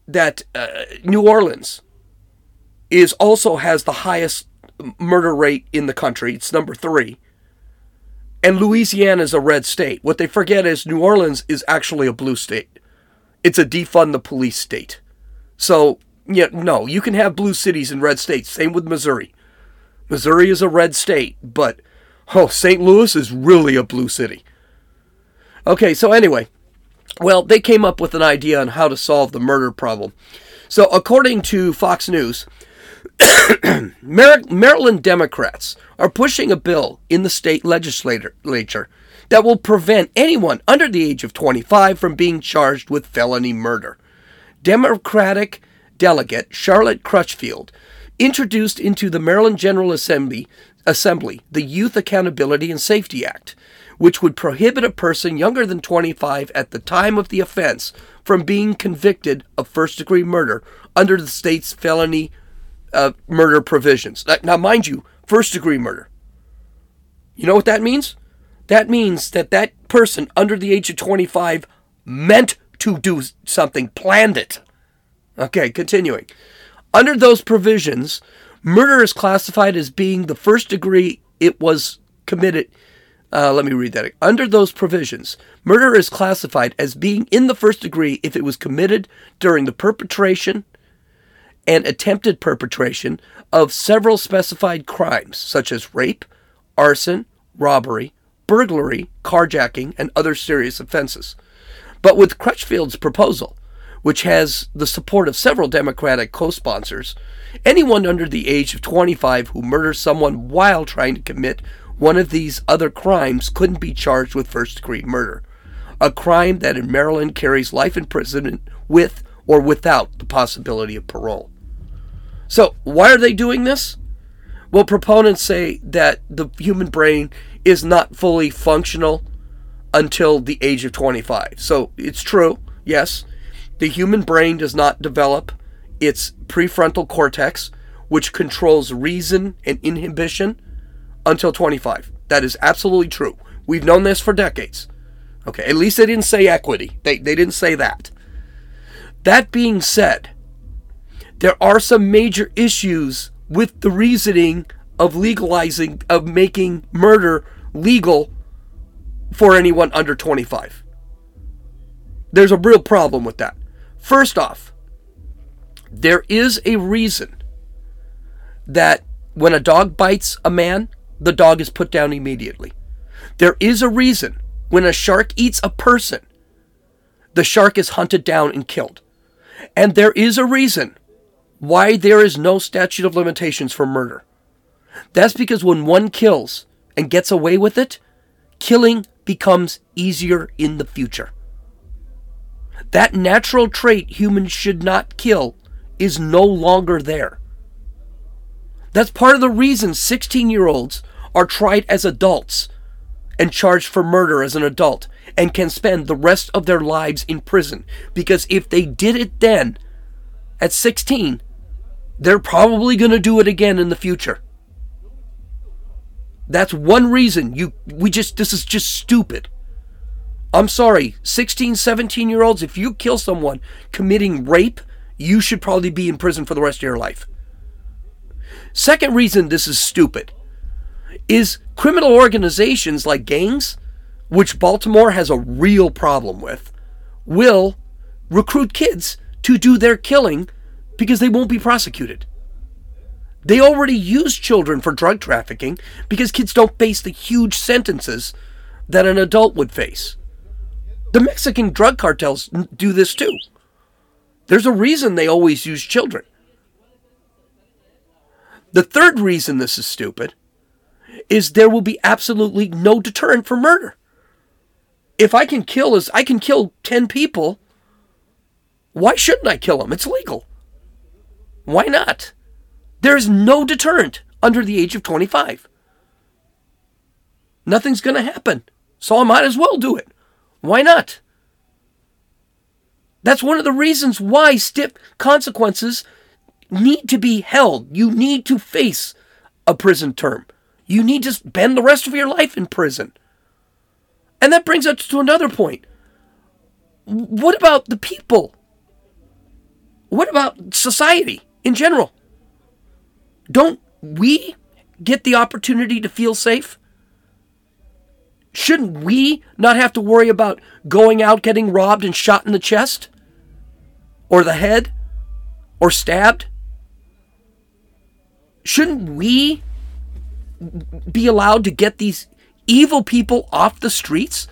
that 0.09 0.43
uh, 0.55 0.67
New 1.03 1.27
Orleans 1.27 1.83
is 2.91 3.13
also 3.15 3.57
has 3.57 3.85
the 3.85 3.93
highest 3.93 4.49
murder 4.99 5.35
rate 5.35 5.66
in 5.73 5.87
the 5.87 5.95
country. 5.95 6.35
It's 6.35 6.52
number 6.52 6.75
three. 6.75 7.19
And 8.43 8.59
Louisiana 8.59 9.23
is 9.23 9.33
a 9.33 9.40
red 9.40 9.64
state. 9.64 10.00
What 10.02 10.19
they 10.19 10.26
forget 10.26 10.66
is 10.66 10.85
New 10.85 11.00
Orleans 11.00 11.45
is 11.49 11.64
actually 11.66 12.07
a 12.07 12.12
blue 12.12 12.37
state. 12.37 12.78
It's 13.43 13.59
a 13.59 13.64
defund 13.64 14.12
the 14.12 14.19
police 14.19 14.57
state. 14.57 15.00
So, 15.57 15.99
yeah, 16.26 16.49
no, 16.52 16.87
you 16.87 17.00
can 17.00 17.14
have 17.14 17.37
blue 17.37 17.54
cities 17.54 17.90
and 17.90 18.02
red 18.02 18.19
states. 18.19 18.50
Same 18.50 18.73
with 18.73 18.85
Missouri. 18.85 19.35
Missouri 20.09 20.50
is 20.50 20.61
a 20.61 20.69
red 20.69 20.95
state, 20.95 21.37
but 21.43 21.81
oh, 22.35 22.49
St. 22.49 22.81
Louis 22.81 23.16
is 23.16 23.33
really 23.33 23.76
a 23.76 23.83
blue 23.83 24.09
city. 24.09 24.45
Okay, 25.66 25.95
so 25.95 26.12
anyway, 26.12 26.49
well, 27.21 27.43
they 27.43 27.61
came 27.61 27.85
up 27.85 28.00
with 28.00 28.14
an 28.14 28.23
idea 28.23 28.61
on 28.61 28.69
how 28.69 28.88
to 28.88 28.97
solve 28.97 29.33
the 29.33 29.40
murder 29.40 29.71
problem. 29.71 30.12
So, 30.69 30.87
according 30.87 31.43
to 31.43 31.73
Fox 31.73 32.09
News, 32.09 32.47
Maryland 34.03 35.03
Democrats 35.03 35.77
are 35.99 36.11
pushing 36.11 36.51
a 36.51 36.57
bill 36.57 37.01
in 37.09 37.23
the 37.23 37.31
state 37.31 37.65
legislature 37.65 38.89
that 39.29 39.45
will 39.45 39.57
prevent 39.57 40.11
anyone 40.17 40.61
under 40.67 40.89
the 40.89 41.05
age 41.05 41.25
of 41.25 41.33
25 41.33 41.99
from 41.99 42.15
being 42.15 42.41
charged 42.41 42.91
with 42.91 43.07
felony 43.07 43.53
murder. 43.53 43.99
Democratic 44.63 45.61
delegate 45.99 46.55
Charlotte 46.55 47.03
Crutchfield 47.03 47.71
introduced 48.19 48.79
into 48.79 49.11
the 49.11 49.19
Maryland 49.19 49.59
General 49.59 49.93
Assembly, 49.93 50.47
Assembly 50.87 51.41
the 51.51 51.63
Youth 51.63 51.97
Accountability 51.97 52.71
and 52.71 52.81
Safety 52.81 53.25
Act, 53.25 53.55
which 53.99 54.23
would 54.23 54.37
prohibit 54.37 54.85
a 54.85 54.91
person 54.91 55.37
younger 55.37 55.65
than 55.67 55.81
25 55.81 56.51
at 56.55 56.71
the 56.71 56.79
time 56.79 57.19
of 57.19 57.29
the 57.29 57.41
offense 57.41 57.93
from 58.25 58.43
being 58.43 58.75
convicted 58.75 59.45
of 59.57 59.69
first 59.69 59.99
degree 59.99 60.25
murder 60.25 60.63
under 60.97 61.17
the 61.17 61.29
state's 61.29 61.73
felony 61.73 62.31
uh, 62.95 63.13
murder 63.29 63.61
provisions. 63.61 64.25
Now, 64.43 64.57
mind 64.57 64.87
you, 64.87 65.05
first 65.27 65.53
degree 65.53 65.79
murder. 65.79 66.09
You 67.35 67.47
know 67.47 67.55
what 67.55 67.64
that 67.64 67.83
means? 67.83 68.16
That 68.68 68.88
means 68.88 69.31
that 69.33 69.51
that 69.51 69.73
person 69.88 70.31
under 70.37 70.57
the 70.57 70.73
age 70.73 70.88
of 70.88 70.97
25 70.97 71.66
meant 72.05 72.57
to 72.79 72.99
do 72.99 73.23
something, 73.45 73.88
planned 73.88 74.37
it. 74.37 74.61
Okay, 75.38 75.71
continuing. 75.71 76.27
Under 76.92 77.16
those 77.16 77.42
provisions, 77.42 78.21
murder 78.62 79.03
is 79.03 79.12
classified 79.12 79.77
as 79.77 79.90
being 79.90 80.27
the 80.27 80.35
first 80.35 80.68
degree 80.68 81.21
it 81.40 81.61
was 81.61 81.99
committed. 82.27 82.71
Uh, 83.33 83.53
let 83.53 83.64
me 83.64 83.73
read 83.73 83.92
that. 83.92 84.12
Under 84.23 84.47
those 84.47 84.71
provisions, 84.71 85.37
murder 85.64 85.95
is 85.95 86.09
classified 86.09 86.75
as 86.79 86.95
being 86.95 87.27
in 87.33 87.49
the 87.49 87.55
first 87.55 87.81
degree 87.81 88.21
if 88.23 88.37
it 88.37 88.45
was 88.45 88.57
committed 88.57 89.09
during 89.40 89.64
the 89.64 89.73
perpetration, 89.73 90.64
and 91.66 91.87
attempted 91.87 92.40
perpetration 92.40 93.20
of 93.53 93.72
several 93.72 94.18
specified 94.18 94.87
crimes, 94.87 95.37
such 95.37 95.72
as 95.72 95.94
rape, 95.94 96.24
arson, 96.77 97.27
robbery, 97.57 98.12
burglary, 98.46 99.09
carjacking, 99.22 99.94
and 99.96 100.11
other 100.14 100.35
serious 100.35 100.81
offenses. 100.81 101.37
But 102.03 102.16
with 102.16 102.38
Crutchfield's 102.38 102.96
proposal, 102.96 103.57
which 104.03 104.22
has 104.22 104.68
the 104.74 104.87
support 104.87 105.29
of 105.29 105.37
several 105.37 105.68
Democratic 105.68 106.31
co 106.31 106.50
sponsors, 106.50 107.14
anyone 107.64 108.07
under 108.07 108.29
the 108.29 108.48
age 108.48 108.74
of 108.74 108.83
25 108.83 109.48
who 109.48 109.62
murders 109.62 109.98
someone 109.98 110.48
while 110.48 110.85
trying 110.85 111.14
to 111.14 111.22
commit 111.22 111.62
one 111.96 112.16
of 112.16 112.31
these 112.31 112.61
other 112.68 112.90
crimes 112.90 113.48
couldn't 113.48 113.81
be 113.81 113.94
charged 113.94 114.35
with 114.35 114.48
first 114.48 114.77
degree 114.77 115.03
murder, 115.03 115.42
a 116.00 116.11
crime 116.11 116.59
that 116.59 116.77
in 116.77 116.90
Maryland 116.90 117.35
carries 117.35 117.72
life 117.72 117.96
imprisonment 117.96 118.61
with 118.88 119.22
or 119.46 119.61
without 119.61 120.18
the 120.18 120.27
possibility 120.27 120.96
of 120.96 121.07
parole. 121.07 121.50
So, 122.48 122.74
why 122.85 123.12
are 123.12 123.18
they 123.18 123.33
doing 123.33 123.64
this? 123.64 123.96
Well, 124.70 124.85
proponents 124.85 125.42
say 125.42 125.80
that 125.83 126.20
the 126.28 126.48
human 126.59 126.88
brain 126.88 127.30
is 127.64 127.85
not 127.85 128.16
fully 128.16 128.50
functional 128.50 129.22
until 129.92 130.40
the 130.40 130.59
age 130.61 130.85
of 130.85 130.92
25. 130.92 131.54
So, 131.57 131.92
it's 131.96 132.22
true, 132.22 132.59
yes. 132.85 133.24
The 133.78 133.88
human 133.88 134.22
brain 134.22 134.57
does 134.57 134.74
not 134.74 135.02
develop 135.02 135.52
its 136.00 136.33
prefrontal 136.46 137.09
cortex, 137.09 137.70
which 138.09 138.33
controls 138.33 138.92
reason 138.92 139.54
and 139.64 139.78
inhibition, 139.83 140.61
until 141.26 141.52
25. 141.52 142.12
That 142.28 142.44
is 142.44 142.57
absolutely 142.61 143.09
true. 143.09 143.37
We've 143.66 143.85
known 143.85 144.02
this 144.02 144.20
for 144.20 144.33
decades. 144.33 144.88
Okay, 145.46 145.64
at 145.64 145.76
least 145.76 145.96
they 145.96 146.07
didn't 146.07 146.24
say 146.24 146.46
equity. 146.46 146.98
They, 147.02 147.18
they 147.18 147.35
didn't 147.35 147.54
say 147.54 147.74
that. 147.74 148.11
That 149.24 149.50
being 149.50 149.80
said, 149.80 150.30
there 151.44 151.62
are 151.62 151.78
some 151.78 152.11
major 152.11 152.50
issues 152.57 153.30
with 153.50 153.83
the 153.83 153.90
reasoning 153.90 154.64
of 154.98 155.14
legalizing, 155.14 156.00
of 156.09 156.26
making 156.26 156.87
murder 156.90 157.44
legal 157.74 158.30
for 159.30 159.54
anyone 159.54 159.92
under 159.92 160.14
25. 160.14 160.83
There's 162.33 162.50
a 162.50 162.57
real 162.57 162.78
problem 162.78 163.24
with 163.24 163.37
that. 163.37 163.59
First 163.98 164.38
off, 164.38 164.72
there 165.90 166.24
is 166.30 166.62
a 166.64 166.76
reason 166.76 167.37
that 168.66 169.04
when 169.35 169.52
a 169.52 169.61
dog 169.61 169.98
bites 169.98 170.38
a 170.46 170.50
man, 170.50 170.88
the 171.20 171.35
dog 171.35 171.61
is 171.61 171.68
put 171.68 171.90
down 171.90 172.14
immediately. 172.14 172.72
There 173.37 173.59
is 173.61 173.83
a 173.83 173.90
reason 173.90 174.40
when 174.70 174.87
a 174.87 174.94
shark 174.94 175.35
eats 175.37 175.61
a 175.62 175.68
person, 175.68 176.24
the 177.35 177.44
shark 177.44 177.76
is 177.76 177.90
hunted 178.00 178.24
down 178.24 178.50
and 178.52 178.66
killed. 178.66 179.02
And 179.76 179.94
there 179.94 180.12
is 180.12 180.38
a 180.38 180.46
reason 180.46 180.96
why 181.68 181.96
there 181.96 182.24
is 182.24 182.38
no 182.38 182.59
statute 182.59 183.05
of 183.05 183.16
limitations 183.16 183.72
for 183.72 183.87
murder. 183.87 184.24
That's 185.12 185.35
because 185.35 185.64
when 185.64 185.87
one 185.87 186.11
kills 186.11 186.66
and 186.96 187.11
gets 187.11 187.31
away 187.31 187.59
with 187.59 187.79
it, 187.79 187.98
killing 188.59 189.07
becomes 189.24 189.81
easier 189.94 190.50
in 190.59 190.79
the 190.79 190.85
future. 190.85 191.31
That 192.90 193.14
natural 193.14 193.68
trait 193.68 194.20
humans 194.20 194.53
should 194.53 194.83
not 194.83 195.16
kill 195.16 195.57
is 195.98 196.18
no 196.18 196.42
longer 196.42 197.00
there. 197.00 197.40
That's 198.92 199.11
part 199.11 199.35
of 199.35 199.40
the 199.40 199.50
reason 199.50 199.94
16 199.94 200.50
year 200.50 200.66
olds 200.66 201.03
are 201.35 201.46
tried 201.46 201.85
as 201.88 202.05
adults 202.05 202.68
and 203.38 203.53
charged 203.53 203.88
for 203.88 204.05
murder 204.05 204.42
as 204.42 204.55
an 204.55 204.62
adult 204.62 205.09
and 205.37 205.53
can 205.53 205.68
spend 205.68 206.07
the 206.07 206.14
rest 206.14 206.50
of 206.55 206.66
their 206.66 206.81
lives 206.81 207.24
in 207.27 207.40
prison. 207.40 207.85
Because 208.12 208.46
if 208.48 208.68
they 208.68 208.87
did 208.87 209.16
it 209.16 209.40
then, 209.40 209.77
at 210.61 210.72
16, 210.72 211.42
they're 212.18 212.38
probably 212.38 212.96
going 212.96 213.11
to 213.11 213.18
do 213.18 213.40
it 213.40 213.48
again 213.48 213.79
in 213.79 213.88
the 213.88 213.96
future. 213.96 214.40
That's 216.48 216.74
one 216.74 217.11
reason 217.11 217.55
you 217.55 217.72
we 217.87 218.11
just 218.11 218.37
this 218.37 218.53
is 218.53 218.64
just 218.64 218.90
stupid. 218.90 219.48
I'm 220.53 220.68
sorry, 220.68 221.16
16, 221.24 221.74
17 221.74 222.29
year 222.29 222.42
olds, 222.42 222.62
if 222.62 222.79
you 222.79 222.94
kill 222.94 223.18
someone 223.18 223.61
committing 223.90 224.44
rape, 224.44 224.81
you 225.16 225.40
should 225.40 225.61
probably 225.61 225.90
be 225.90 226.09
in 226.09 226.16
prison 226.16 226.44
for 226.44 226.55
the 226.55 226.61
rest 226.61 226.79
of 226.79 226.83
your 226.83 226.98
life. 226.98 227.27
Second 228.72 229.14
reason 229.14 229.48
this 229.48 229.66
is 229.66 229.79
stupid 229.79 230.33
is 231.29 231.59
criminal 231.77 232.12
organizations 232.12 233.07
like 233.07 233.24
gangs 233.24 233.77
which 234.29 234.59
Baltimore 234.59 235.12
has 235.12 235.31
a 235.31 235.38
real 235.38 235.90
problem 235.90 236.40
with, 236.40 236.72
will 237.24 237.77
recruit 238.29 238.72
kids 238.72 239.16
to 239.42 239.59
do 239.59 239.79
their 239.79 239.96
killing 239.96 240.48
because 240.96 241.20
they 241.20 241.28
won't 241.28 241.48
be 241.48 241.59
prosecuted. 241.59 242.26
They 243.44 243.61
already 243.61 243.94
use 243.94 244.37
children 244.37 244.80
for 244.80 244.92
drug 244.92 245.20
trafficking 245.20 245.78
because 246.09 246.33
kids 246.33 246.54
don't 246.54 246.78
face 246.78 247.02
the 247.02 247.11
huge 247.11 247.57
sentences 247.57 248.33
that 248.88 249.07
an 249.07 249.18
adult 249.18 249.54
would 249.54 249.72
face. 249.72 250.16
The 251.12 251.20
Mexican 251.20 251.70
drug 251.70 251.98
cartels 251.98 252.48
do 252.74 252.92
this 252.92 253.14
too. 253.14 253.37
There's 254.46 254.66
a 254.66 254.72
reason 254.72 255.14
they 255.14 255.28
always 255.28 255.66
use 255.66 255.83
children. 255.83 256.24
The 258.72 258.83
third 258.83 259.20
reason 259.20 259.59
this 259.59 259.78
is 259.78 259.87
stupid 259.87 260.35
is 261.28 261.52
there 261.52 261.70
will 261.70 261.80
be 261.80 262.00
absolutely 262.02 262.68
no 262.68 263.00
deterrent 263.00 263.46
for 263.46 263.57
murder. 263.57 263.96
If 265.16 265.35
I 265.35 265.46
can 265.46 265.62
kill 265.62 265.94
as 265.94 266.11
I 266.12 266.24
can 266.24 266.40
kill 266.40 266.72
10 266.83 267.07
people, 267.07 267.61
why 268.92 269.14
shouldn't 269.14 269.46
I 269.46 269.57
kill 269.57 269.78
them? 269.78 269.92
It's 269.92 270.07
legal. 270.07 270.44
Why 271.64 271.85
not? 271.85 272.33
There 273.00 273.16
is 273.16 273.29
no 273.29 273.64
deterrent 273.64 274.22
under 274.42 274.64
the 274.64 274.79
age 274.79 274.94
of 274.94 275.03
25. 275.03 275.68
Nothing's 277.66 278.00
going 278.00 278.16
to 278.16 278.22
happen. 278.22 278.64
So 278.98 279.18
I 279.18 279.24
might 279.24 279.44
as 279.44 279.57
well 279.57 279.77
do 279.77 279.96
it. 279.96 280.09
Why 280.61 280.83
not? 280.83 281.20
That's 283.22 283.42
one 283.42 283.59
of 283.59 283.64
the 283.64 283.72
reasons 283.72 284.20
why 284.20 284.57
stiff 284.57 284.92
consequences 285.18 286.05
need 286.70 287.09
to 287.09 287.18
be 287.18 287.40
held. 287.40 287.94
You 287.96 288.11
need 288.11 288.44
to 288.46 288.59
face 288.59 289.14
a 289.66 289.74
prison 289.74 290.12
term. 290.12 290.46
You 290.87 291.03
need 291.03 291.22
to 291.22 291.33
spend 291.33 291.77
the 291.77 291.83
rest 291.83 292.07
of 292.07 292.14
your 292.14 292.29
life 292.29 292.57
in 292.57 292.66
prison. 292.66 293.12
And 294.40 294.53
that 294.53 294.66
brings 294.66 294.87
us 294.87 295.07
to 295.09 295.20
another 295.20 295.48
point. 295.48 295.87
What 297.07 297.57
about 297.57 297.87
the 297.87 297.96
people? 297.96 298.55
What 300.11 300.29
about 300.29 300.74
society 300.74 301.42
in 301.64 301.74
general? 301.74 302.12
Don't 303.50 303.81
we 304.00 304.55
get 305.03 305.24
the 305.24 305.35
opportunity 305.35 306.00
to 306.00 306.09
feel 306.09 306.35
safe? 306.35 306.79
Shouldn't 308.53 309.03
we 309.03 309.42
not 309.59 309.77
have 309.77 309.92
to 309.94 310.00
worry 310.00 310.29
about 310.29 310.61
going 310.87 311.22
out 311.22 311.42
getting 311.42 311.72
robbed 311.72 312.05
and 312.05 312.14
shot 312.14 312.46
in 312.46 312.53
the 312.53 312.59
chest? 312.59 313.09
Or 314.29 314.44
the 314.44 314.55
head? 314.55 314.92
Or 315.81 315.90
stabbed? 315.90 316.46
Shouldn't 318.64 319.11
we 319.11 319.62
be 321.11 321.27
allowed 321.27 321.64
to 321.64 321.70
get 321.70 321.98
these 321.98 322.29
evil 322.66 323.03
people 323.03 323.48
off 323.53 323.81
the 323.81 323.90
streets? 323.90 324.46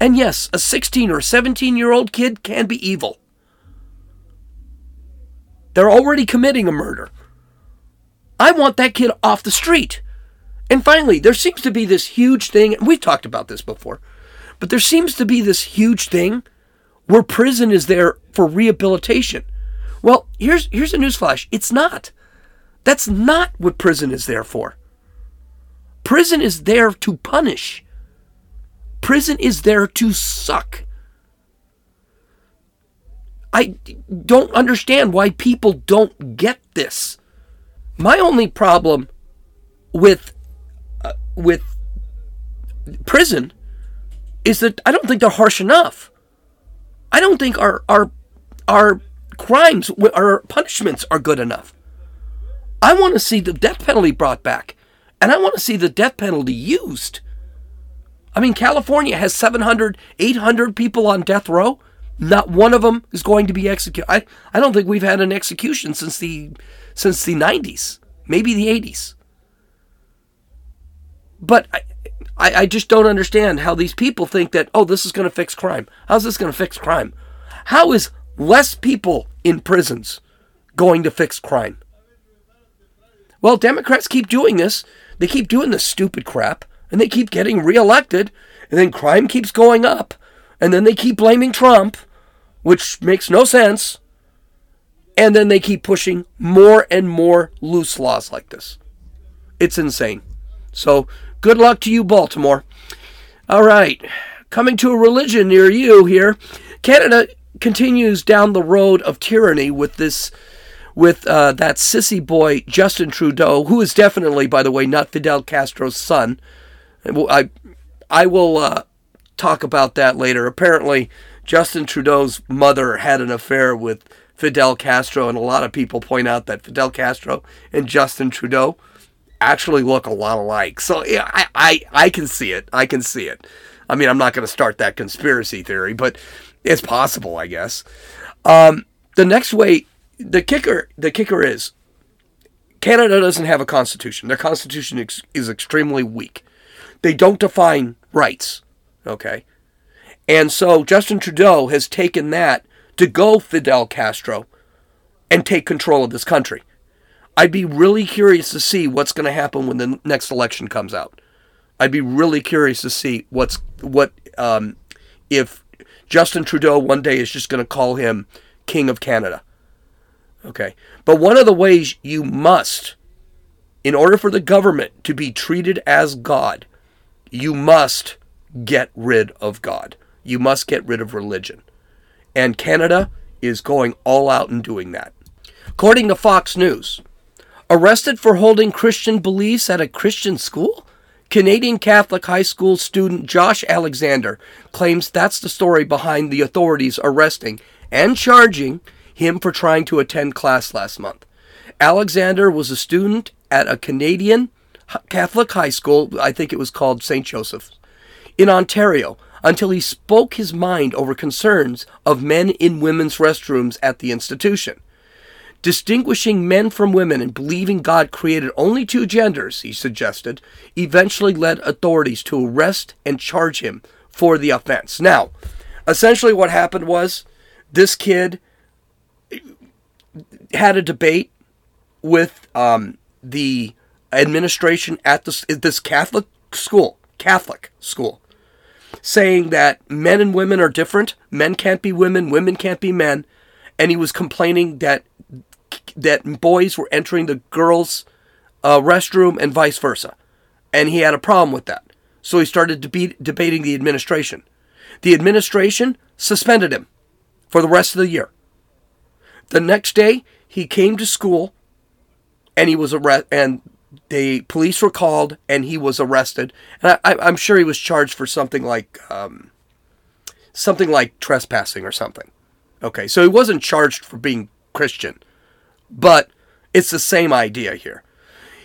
And 0.00 0.16
yes, 0.16 0.48
a 0.52 0.58
16 0.58 1.10
or 1.10 1.20
17 1.20 1.76
year 1.76 1.90
old 1.90 2.12
kid 2.12 2.42
can 2.42 2.66
be 2.66 2.88
evil. 2.88 3.18
They're 5.78 5.92
already 5.92 6.26
committing 6.26 6.66
a 6.66 6.72
murder. 6.72 7.08
I 8.40 8.50
want 8.50 8.76
that 8.78 8.94
kid 8.94 9.12
off 9.22 9.44
the 9.44 9.52
street. 9.52 10.02
And 10.68 10.84
finally, 10.84 11.20
there 11.20 11.32
seems 11.32 11.60
to 11.60 11.70
be 11.70 11.84
this 11.84 12.18
huge 12.18 12.50
thing, 12.50 12.74
and 12.74 12.84
we've 12.84 13.00
talked 13.00 13.24
about 13.24 13.46
this 13.46 13.62
before, 13.62 14.00
but 14.58 14.70
there 14.70 14.80
seems 14.80 15.14
to 15.14 15.24
be 15.24 15.40
this 15.40 15.62
huge 15.62 16.08
thing 16.08 16.42
where 17.06 17.22
prison 17.22 17.70
is 17.70 17.86
there 17.86 18.18
for 18.32 18.44
rehabilitation. 18.44 19.44
Well, 20.02 20.26
here's 20.36 20.68
here's 20.72 20.94
a 20.94 20.98
newsflash. 20.98 21.46
It's 21.52 21.70
not. 21.70 22.10
That's 22.82 23.06
not 23.06 23.52
what 23.58 23.78
prison 23.78 24.10
is 24.10 24.26
there 24.26 24.42
for. 24.42 24.76
Prison 26.02 26.40
is 26.42 26.64
there 26.64 26.90
to 26.90 27.18
punish. 27.18 27.84
Prison 29.00 29.36
is 29.38 29.62
there 29.62 29.86
to 29.86 30.12
suck. 30.12 30.82
I 33.52 33.76
don't 34.26 34.52
understand 34.52 35.12
why 35.12 35.30
people 35.30 35.72
don't 35.72 36.36
get 36.36 36.58
this. 36.74 37.18
My 37.96 38.18
only 38.18 38.46
problem 38.46 39.08
with 39.92 40.32
uh, 41.04 41.14
with 41.34 41.62
prison 43.06 43.52
is 44.44 44.60
that 44.60 44.80
I 44.84 44.92
don't 44.92 45.06
think 45.06 45.20
they're 45.20 45.30
harsh 45.30 45.60
enough. 45.60 46.10
I 47.10 47.20
don't 47.20 47.38
think 47.38 47.58
our 47.58 47.82
our 47.88 48.10
our 48.66 49.00
crimes, 49.38 49.90
our 50.14 50.40
punishments 50.48 51.04
are 51.10 51.18
good 51.18 51.40
enough. 51.40 51.72
I 52.82 52.92
want 52.94 53.14
to 53.14 53.20
see 53.20 53.40
the 53.40 53.52
death 53.52 53.84
penalty 53.84 54.10
brought 54.10 54.42
back, 54.42 54.76
and 55.20 55.32
I 55.32 55.38
want 55.38 55.54
to 55.54 55.60
see 55.60 55.76
the 55.76 55.88
death 55.88 56.16
penalty 56.16 56.52
used. 56.52 57.20
I 58.34 58.40
mean, 58.40 58.54
California 58.54 59.16
has 59.16 59.34
700, 59.34 59.98
800 60.18 60.76
people 60.76 61.06
on 61.06 61.22
death 61.22 61.48
row. 61.48 61.80
Not 62.18 62.50
one 62.50 62.74
of 62.74 62.82
them 62.82 63.04
is 63.12 63.22
going 63.22 63.46
to 63.46 63.52
be 63.52 63.68
executed. 63.68 64.10
I, 64.10 64.24
I 64.52 64.60
don't 64.60 64.72
think 64.72 64.88
we've 64.88 65.02
had 65.02 65.20
an 65.20 65.32
execution 65.32 65.94
since 65.94 66.18
the 66.18 66.50
since 66.94 67.24
the 67.24 67.34
90s, 67.34 68.00
maybe 68.26 68.54
the 68.54 68.66
80s. 68.66 69.14
But 71.40 71.68
I, 71.72 71.82
I, 72.36 72.54
I 72.54 72.66
just 72.66 72.88
don't 72.88 73.06
understand 73.06 73.60
how 73.60 73.76
these 73.76 73.94
people 73.94 74.26
think 74.26 74.50
that, 74.50 74.68
oh, 74.74 74.84
this 74.84 75.06
is 75.06 75.12
going 75.12 75.28
to 75.28 75.34
fix 75.34 75.54
crime. 75.54 75.86
How's 76.08 76.24
this 76.24 76.36
going 76.36 76.50
to 76.50 76.56
fix 76.56 76.76
crime? 76.76 77.14
How 77.66 77.92
is 77.92 78.10
less 78.36 78.74
people 78.74 79.28
in 79.44 79.60
prisons 79.60 80.20
going 80.74 81.04
to 81.04 81.10
fix 81.10 81.38
crime? 81.38 81.78
Well, 83.40 83.56
Democrats 83.56 84.08
keep 84.08 84.26
doing 84.26 84.56
this. 84.56 84.84
They 85.18 85.28
keep 85.28 85.46
doing 85.46 85.70
this 85.70 85.84
stupid 85.84 86.24
crap, 86.24 86.64
and 86.90 87.00
they 87.00 87.08
keep 87.08 87.30
getting 87.30 87.64
reelected, 87.64 88.32
and 88.70 88.78
then 88.78 88.90
crime 88.90 89.28
keeps 89.28 89.52
going 89.52 89.84
up, 89.84 90.14
and 90.60 90.72
then 90.72 90.82
they 90.82 90.94
keep 90.94 91.16
blaming 91.16 91.52
Trump, 91.52 91.96
which 92.62 93.00
makes 93.00 93.30
no 93.30 93.44
sense. 93.44 93.98
And 95.16 95.34
then 95.34 95.48
they 95.48 95.58
keep 95.58 95.82
pushing 95.82 96.26
more 96.38 96.86
and 96.90 97.08
more 97.08 97.50
loose 97.60 97.98
laws 97.98 98.30
like 98.30 98.50
this. 98.50 98.78
It's 99.58 99.78
insane. 99.78 100.22
So, 100.72 101.08
good 101.40 101.58
luck 101.58 101.80
to 101.80 101.92
you, 101.92 102.04
Baltimore. 102.04 102.64
All 103.48 103.64
right, 103.64 104.00
coming 104.50 104.76
to 104.76 104.92
a 104.92 104.96
religion 104.96 105.48
near 105.48 105.70
you 105.70 106.04
here. 106.04 106.36
Canada 106.82 107.28
continues 107.60 108.22
down 108.22 108.52
the 108.52 108.62
road 108.62 109.02
of 109.02 109.18
tyranny 109.18 109.70
with 109.70 109.96
this 109.96 110.30
with 110.94 111.26
uh, 111.26 111.52
that 111.52 111.76
sissy 111.76 112.24
boy 112.24 112.60
Justin 112.66 113.10
Trudeau, 113.10 113.64
who 113.64 113.80
is 113.80 113.94
definitely, 113.94 114.46
by 114.46 114.62
the 114.62 114.72
way, 114.72 114.84
not 114.84 115.10
Fidel 115.10 115.42
Castro's 115.42 115.96
son. 115.96 116.40
I 117.06 117.50
I 118.10 118.26
will 118.26 118.56
uh, 118.58 118.82
talk 119.36 119.62
about 119.62 119.94
that 119.94 120.16
later. 120.16 120.46
Apparently, 120.46 121.08
Justin 121.48 121.86
Trudeau's 121.86 122.42
mother 122.46 122.98
had 122.98 123.22
an 123.22 123.30
affair 123.30 123.74
with 123.74 124.04
Fidel 124.34 124.76
Castro, 124.76 125.30
and 125.30 125.38
a 125.38 125.40
lot 125.40 125.62
of 125.62 125.72
people 125.72 125.98
point 125.98 126.28
out 126.28 126.44
that 126.44 126.62
Fidel 126.62 126.90
Castro 126.90 127.42
and 127.72 127.86
Justin 127.86 128.28
Trudeau 128.28 128.76
actually 129.40 129.82
look 129.82 130.06
a 130.06 130.12
lot 130.12 130.36
alike. 130.36 130.78
So 130.78 131.02
yeah, 131.06 131.30
I, 131.32 131.46
I, 131.54 131.80
I 131.90 132.10
can 132.10 132.26
see 132.26 132.52
it. 132.52 132.68
I 132.70 132.84
can 132.84 133.00
see 133.00 133.28
it. 133.28 133.46
I 133.88 133.94
mean, 133.94 134.10
I'm 134.10 134.18
not 134.18 134.34
going 134.34 134.42
to 134.42 134.52
start 134.52 134.76
that 134.76 134.96
conspiracy 134.96 135.62
theory, 135.62 135.94
but 135.94 136.18
it's 136.64 136.82
possible, 136.82 137.38
I 137.38 137.46
guess. 137.46 137.82
Um, 138.44 138.84
the 139.16 139.24
next 139.24 139.54
way, 139.54 139.86
the 140.18 140.42
kicker, 140.42 140.90
the 140.98 141.10
kicker 141.10 141.42
is 141.42 141.72
Canada 142.82 143.22
doesn't 143.22 143.46
have 143.46 143.62
a 143.62 143.66
constitution. 143.66 144.28
Their 144.28 144.36
constitution 144.36 144.98
is 145.32 145.48
extremely 145.48 146.02
weak. 146.02 146.44
They 147.00 147.14
don't 147.14 147.40
define 147.40 147.96
rights. 148.12 148.60
Okay. 149.06 149.46
And 150.28 150.52
so 150.52 150.84
Justin 150.84 151.18
Trudeau 151.18 151.68
has 151.68 151.88
taken 151.88 152.30
that 152.30 152.66
to 152.98 153.06
go 153.06 153.38
Fidel 153.38 153.86
Castro 153.86 154.46
and 155.30 155.44
take 155.44 155.64
control 155.64 156.04
of 156.04 156.10
this 156.10 156.24
country. 156.24 156.62
I'd 157.36 157.50
be 157.50 157.64
really 157.64 158.04
curious 158.04 158.50
to 158.50 158.60
see 158.60 158.86
what's 158.86 159.12
going 159.12 159.24
to 159.24 159.32
happen 159.32 159.66
when 159.66 159.78
the 159.78 159.98
next 160.04 160.30
election 160.30 160.68
comes 160.68 160.92
out. 160.92 161.20
I'd 161.80 161.92
be 161.92 162.00
really 162.00 162.40
curious 162.40 162.80
to 162.82 162.90
see 162.90 163.26
what's 163.30 163.62
what 163.80 164.12
um, 164.36 164.76
if 165.30 165.64
Justin 166.08 166.44
Trudeau 166.44 166.78
one 166.78 167.00
day 167.00 167.18
is 167.18 167.30
just 167.30 167.48
going 167.48 167.62
to 167.62 167.66
call 167.66 167.94
him 167.94 168.26
King 168.66 168.90
of 168.90 169.00
Canada. 169.00 169.42
Okay, 170.44 170.74
but 171.04 171.20
one 171.20 171.36
of 171.36 171.46
the 171.46 171.52
ways 171.52 171.94
you 172.02 172.24
must, 172.24 172.96
in 173.84 173.94
order 173.94 174.16
for 174.18 174.30
the 174.30 174.40
government 174.40 174.92
to 175.04 175.14
be 175.14 175.30
treated 175.30 175.80
as 175.86 176.14
God, 176.16 176.66
you 177.30 177.54
must 177.54 178.16
get 178.64 178.90
rid 178.96 179.30
of 179.40 179.62
God. 179.62 179.96
You 180.28 180.38
must 180.38 180.66
get 180.66 180.86
rid 180.86 181.00
of 181.00 181.14
religion. 181.14 181.62
And 182.34 182.58
Canada 182.58 183.10
is 183.40 183.60
going 183.60 183.94
all 184.04 184.28
out 184.28 184.50
in 184.50 184.60
doing 184.60 184.92
that. 184.92 185.12
According 185.66 186.08
to 186.08 186.14
Fox 186.14 186.56
News, 186.56 187.00
arrested 187.70 188.20
for 188.20 188.36
holding 188.36 188.70
Christian 188.70 189.20
beliefs 189.20 189.70
at 189.70 189.80
a 189.80 189.88
Christian 189.88 190.36
school? 190.36 190.86
Canadian 191.30 191.78
Catholic 191.78 192.26
high 192.26 192.42
school 192.42 192.76
student 192.76 193.26
Josh 193.26 193.64
Alexander 193.68 194.38
claims 194.72 195.10
that's 195.10 195.40
the 195.40 195.48
story 195.48 195.84
behind 195.84 196.30
the 196.30 196.40
authorities 196.40 196.98
arresting 197.02 197.60
and 197.90 198.16
charging 198.16 198.80
him 199.12 199.38
for 199.38 199.52
trying 199.52 199.84
to 199.86 199.98
attend 199.98 200.34
class 200.34 200.74
last 200.74 200.98
month. 200.98 201.24
Alexander 201.80 202.50
was 202.50 202.70
a 202.70 202.76
student 202.76 203.30
at 203.50 203.68
a 203.68 203.76
Canadian 203.76 204.50
Catholic 205.08 205.52
high 205.52 205.68
school, 205.68 206.10
I 206.20 206.32
think 206.32 206.52
it 206.52 206.58
was 206.58 206.70
called 206.70 207.02
St. 207.02 207.24
Joseph's, 207.24 207.78
in 208.38 208.48
Ontario 208.48 209.18
until 209.42 209.70
he 209.70 209.80
spoke 209.80 210.34
his 210.34 210.52
mind 210.52 210.94
over 210.94 211.14
concerns 211.14 211.86
of 212.04 212.22
men 212.22 212.50
in 212.50 212.80
women's 212.80 213.18
restrooms 213.18 213.76
at 213.82 213.98
the 213.98 214.12
institution. 214.12 214.80
Distinguishing 215.60 216.46
men 216.46 216.70
from 216.70 216.92
women 216.92 217.20
and 217.20 217.34
believing 217.34 217.82
God 217.82 218.10
created 218.10 218.52
only 218.56 218.86
two 218.86 219.06
genders, 219.06 219.62
he 219.62 219.72
suggested, 219.72 220.40
eventually 220.76 221.34
led 221.34 221.58
authorities 221.60 222.22
to 222.24 222.46
arrest 222.46 222.94
and 223.04 223.18
charge 223.18 223.60
him 223.60 223.82
for 224.08 224.38
the 224.38 224.50
offense. 224.50 225.00
Now, 225.00 225.30
essentially 225.86 226.32
what 226.32 226.50
happened 226.50 226.86
was 226.86 227.24
this 227.72 227.96
kid 227.96 228.38
had 230.54 230.76
a 230.76 230.82
debate 230.82 231.30
with 232.02 232.46
um, 232.54 232.98
the 233.22 233.74
administration 234.12 234.98
at 235.04 235.24
this, 235.24 235.44
this 235.48 235.80
Catholic 235.80 236.26
school, 236.52 236.98
Catholic 237.18 237.72
school, 237.80 238.20
saying 239.02 239.50
that 239.50 239.88
men 239.90 240.20
and 240.20 240.34
women 240.34 240.60
are 240.60 240.68
different. 240.68 241.14
Men 241.30 241.54
can't 241.54 241.82
be 241.82 241.92
women, 241.92 242.30
women 242.30 242.56
can't 242.56 242.80
be 242.80 242.92
men. 242.92 243.24
And 243.78 243.90
he 243.90 243.96
was 243.96 244.12
complaining 244.12 244.78
that 244.78 245.04
that 245.96 246.40
boys 246.40 246.78
were 246.78 246.88
entering 246.90 247.26
the 247.26 247.36
girls' 247.50 248.04
uh, 248.64 248.80
restroom 248.80 249.38
and 249.40 249.52
vice 249.52 249.78
versa. 249.78 250.14
And 250.72 250.88
he 250.88 250.98
had 250.98 251.14
a 251.14 251.18
problem 251.18 251.52
with 251.52 251.66
that. 251.66 251.92
So 252.22 252.38
he 252.38 252.44
started 252.44 252.80
debe- 252.80 253.16
debating 253.22 253.62
the 253.62 253.74
administration. 253.74 254.42
The 255.02 255.14
administration 255.14 255.96
suspended 256.16 256.72
him 256.72 256.86
for 257.48 257.62
the 257.62 257.68
rest 257.68 257.94
of 257.94 258.00
the 258.00 258.08
year. 258.08 258.30
The 259.48 259.60
next 259.60 259.94
day, 259.94 260.24
he 260.46 260.66
came 260.66 260.96
to 260.96 261.06
school 261.06 261.54
and 262.56 262.68
he 262.68 262.76
was 262.76 262.92
arrested 262.92 263.28
and 263.30 263.60
the 264.08 264.42
police 264.42 264.82
were 264.82 264.90
called 264.90 265.36
and 265.48 265.64
he 265.64 265.78
was 265.78 266.00
arrested. 266.00 266.52
And 266.82 266.98
I, 267.04 267.28
am 267.28 267.36
sure 267.36 267.58
he 267.58 267.64
was 267.64 267.78
charged 267.78 268.14
for 268.14 268.26
something 268.26 268.62
like 268.62 268.98
um, 269.10 269.50
something 270.52 270.90
like 270.90 271.18
trespassing 271.20 271.84
or 271.84 271.92
something. 271.92 272.30
Okay 272.82 273.08
so 273.08 273.22
he 273.22 273.28
wasn't 273.28 273.62
charged 273.62 274.04
for 274.04 274.16
being 274.18 274.48
christian 274.72 275.20
but 275.90 276.30
it's 276.74 276.90
the 276.90 276.98
same 276.98 277.32
idea 277.32 277.74
here. 277.74 278.02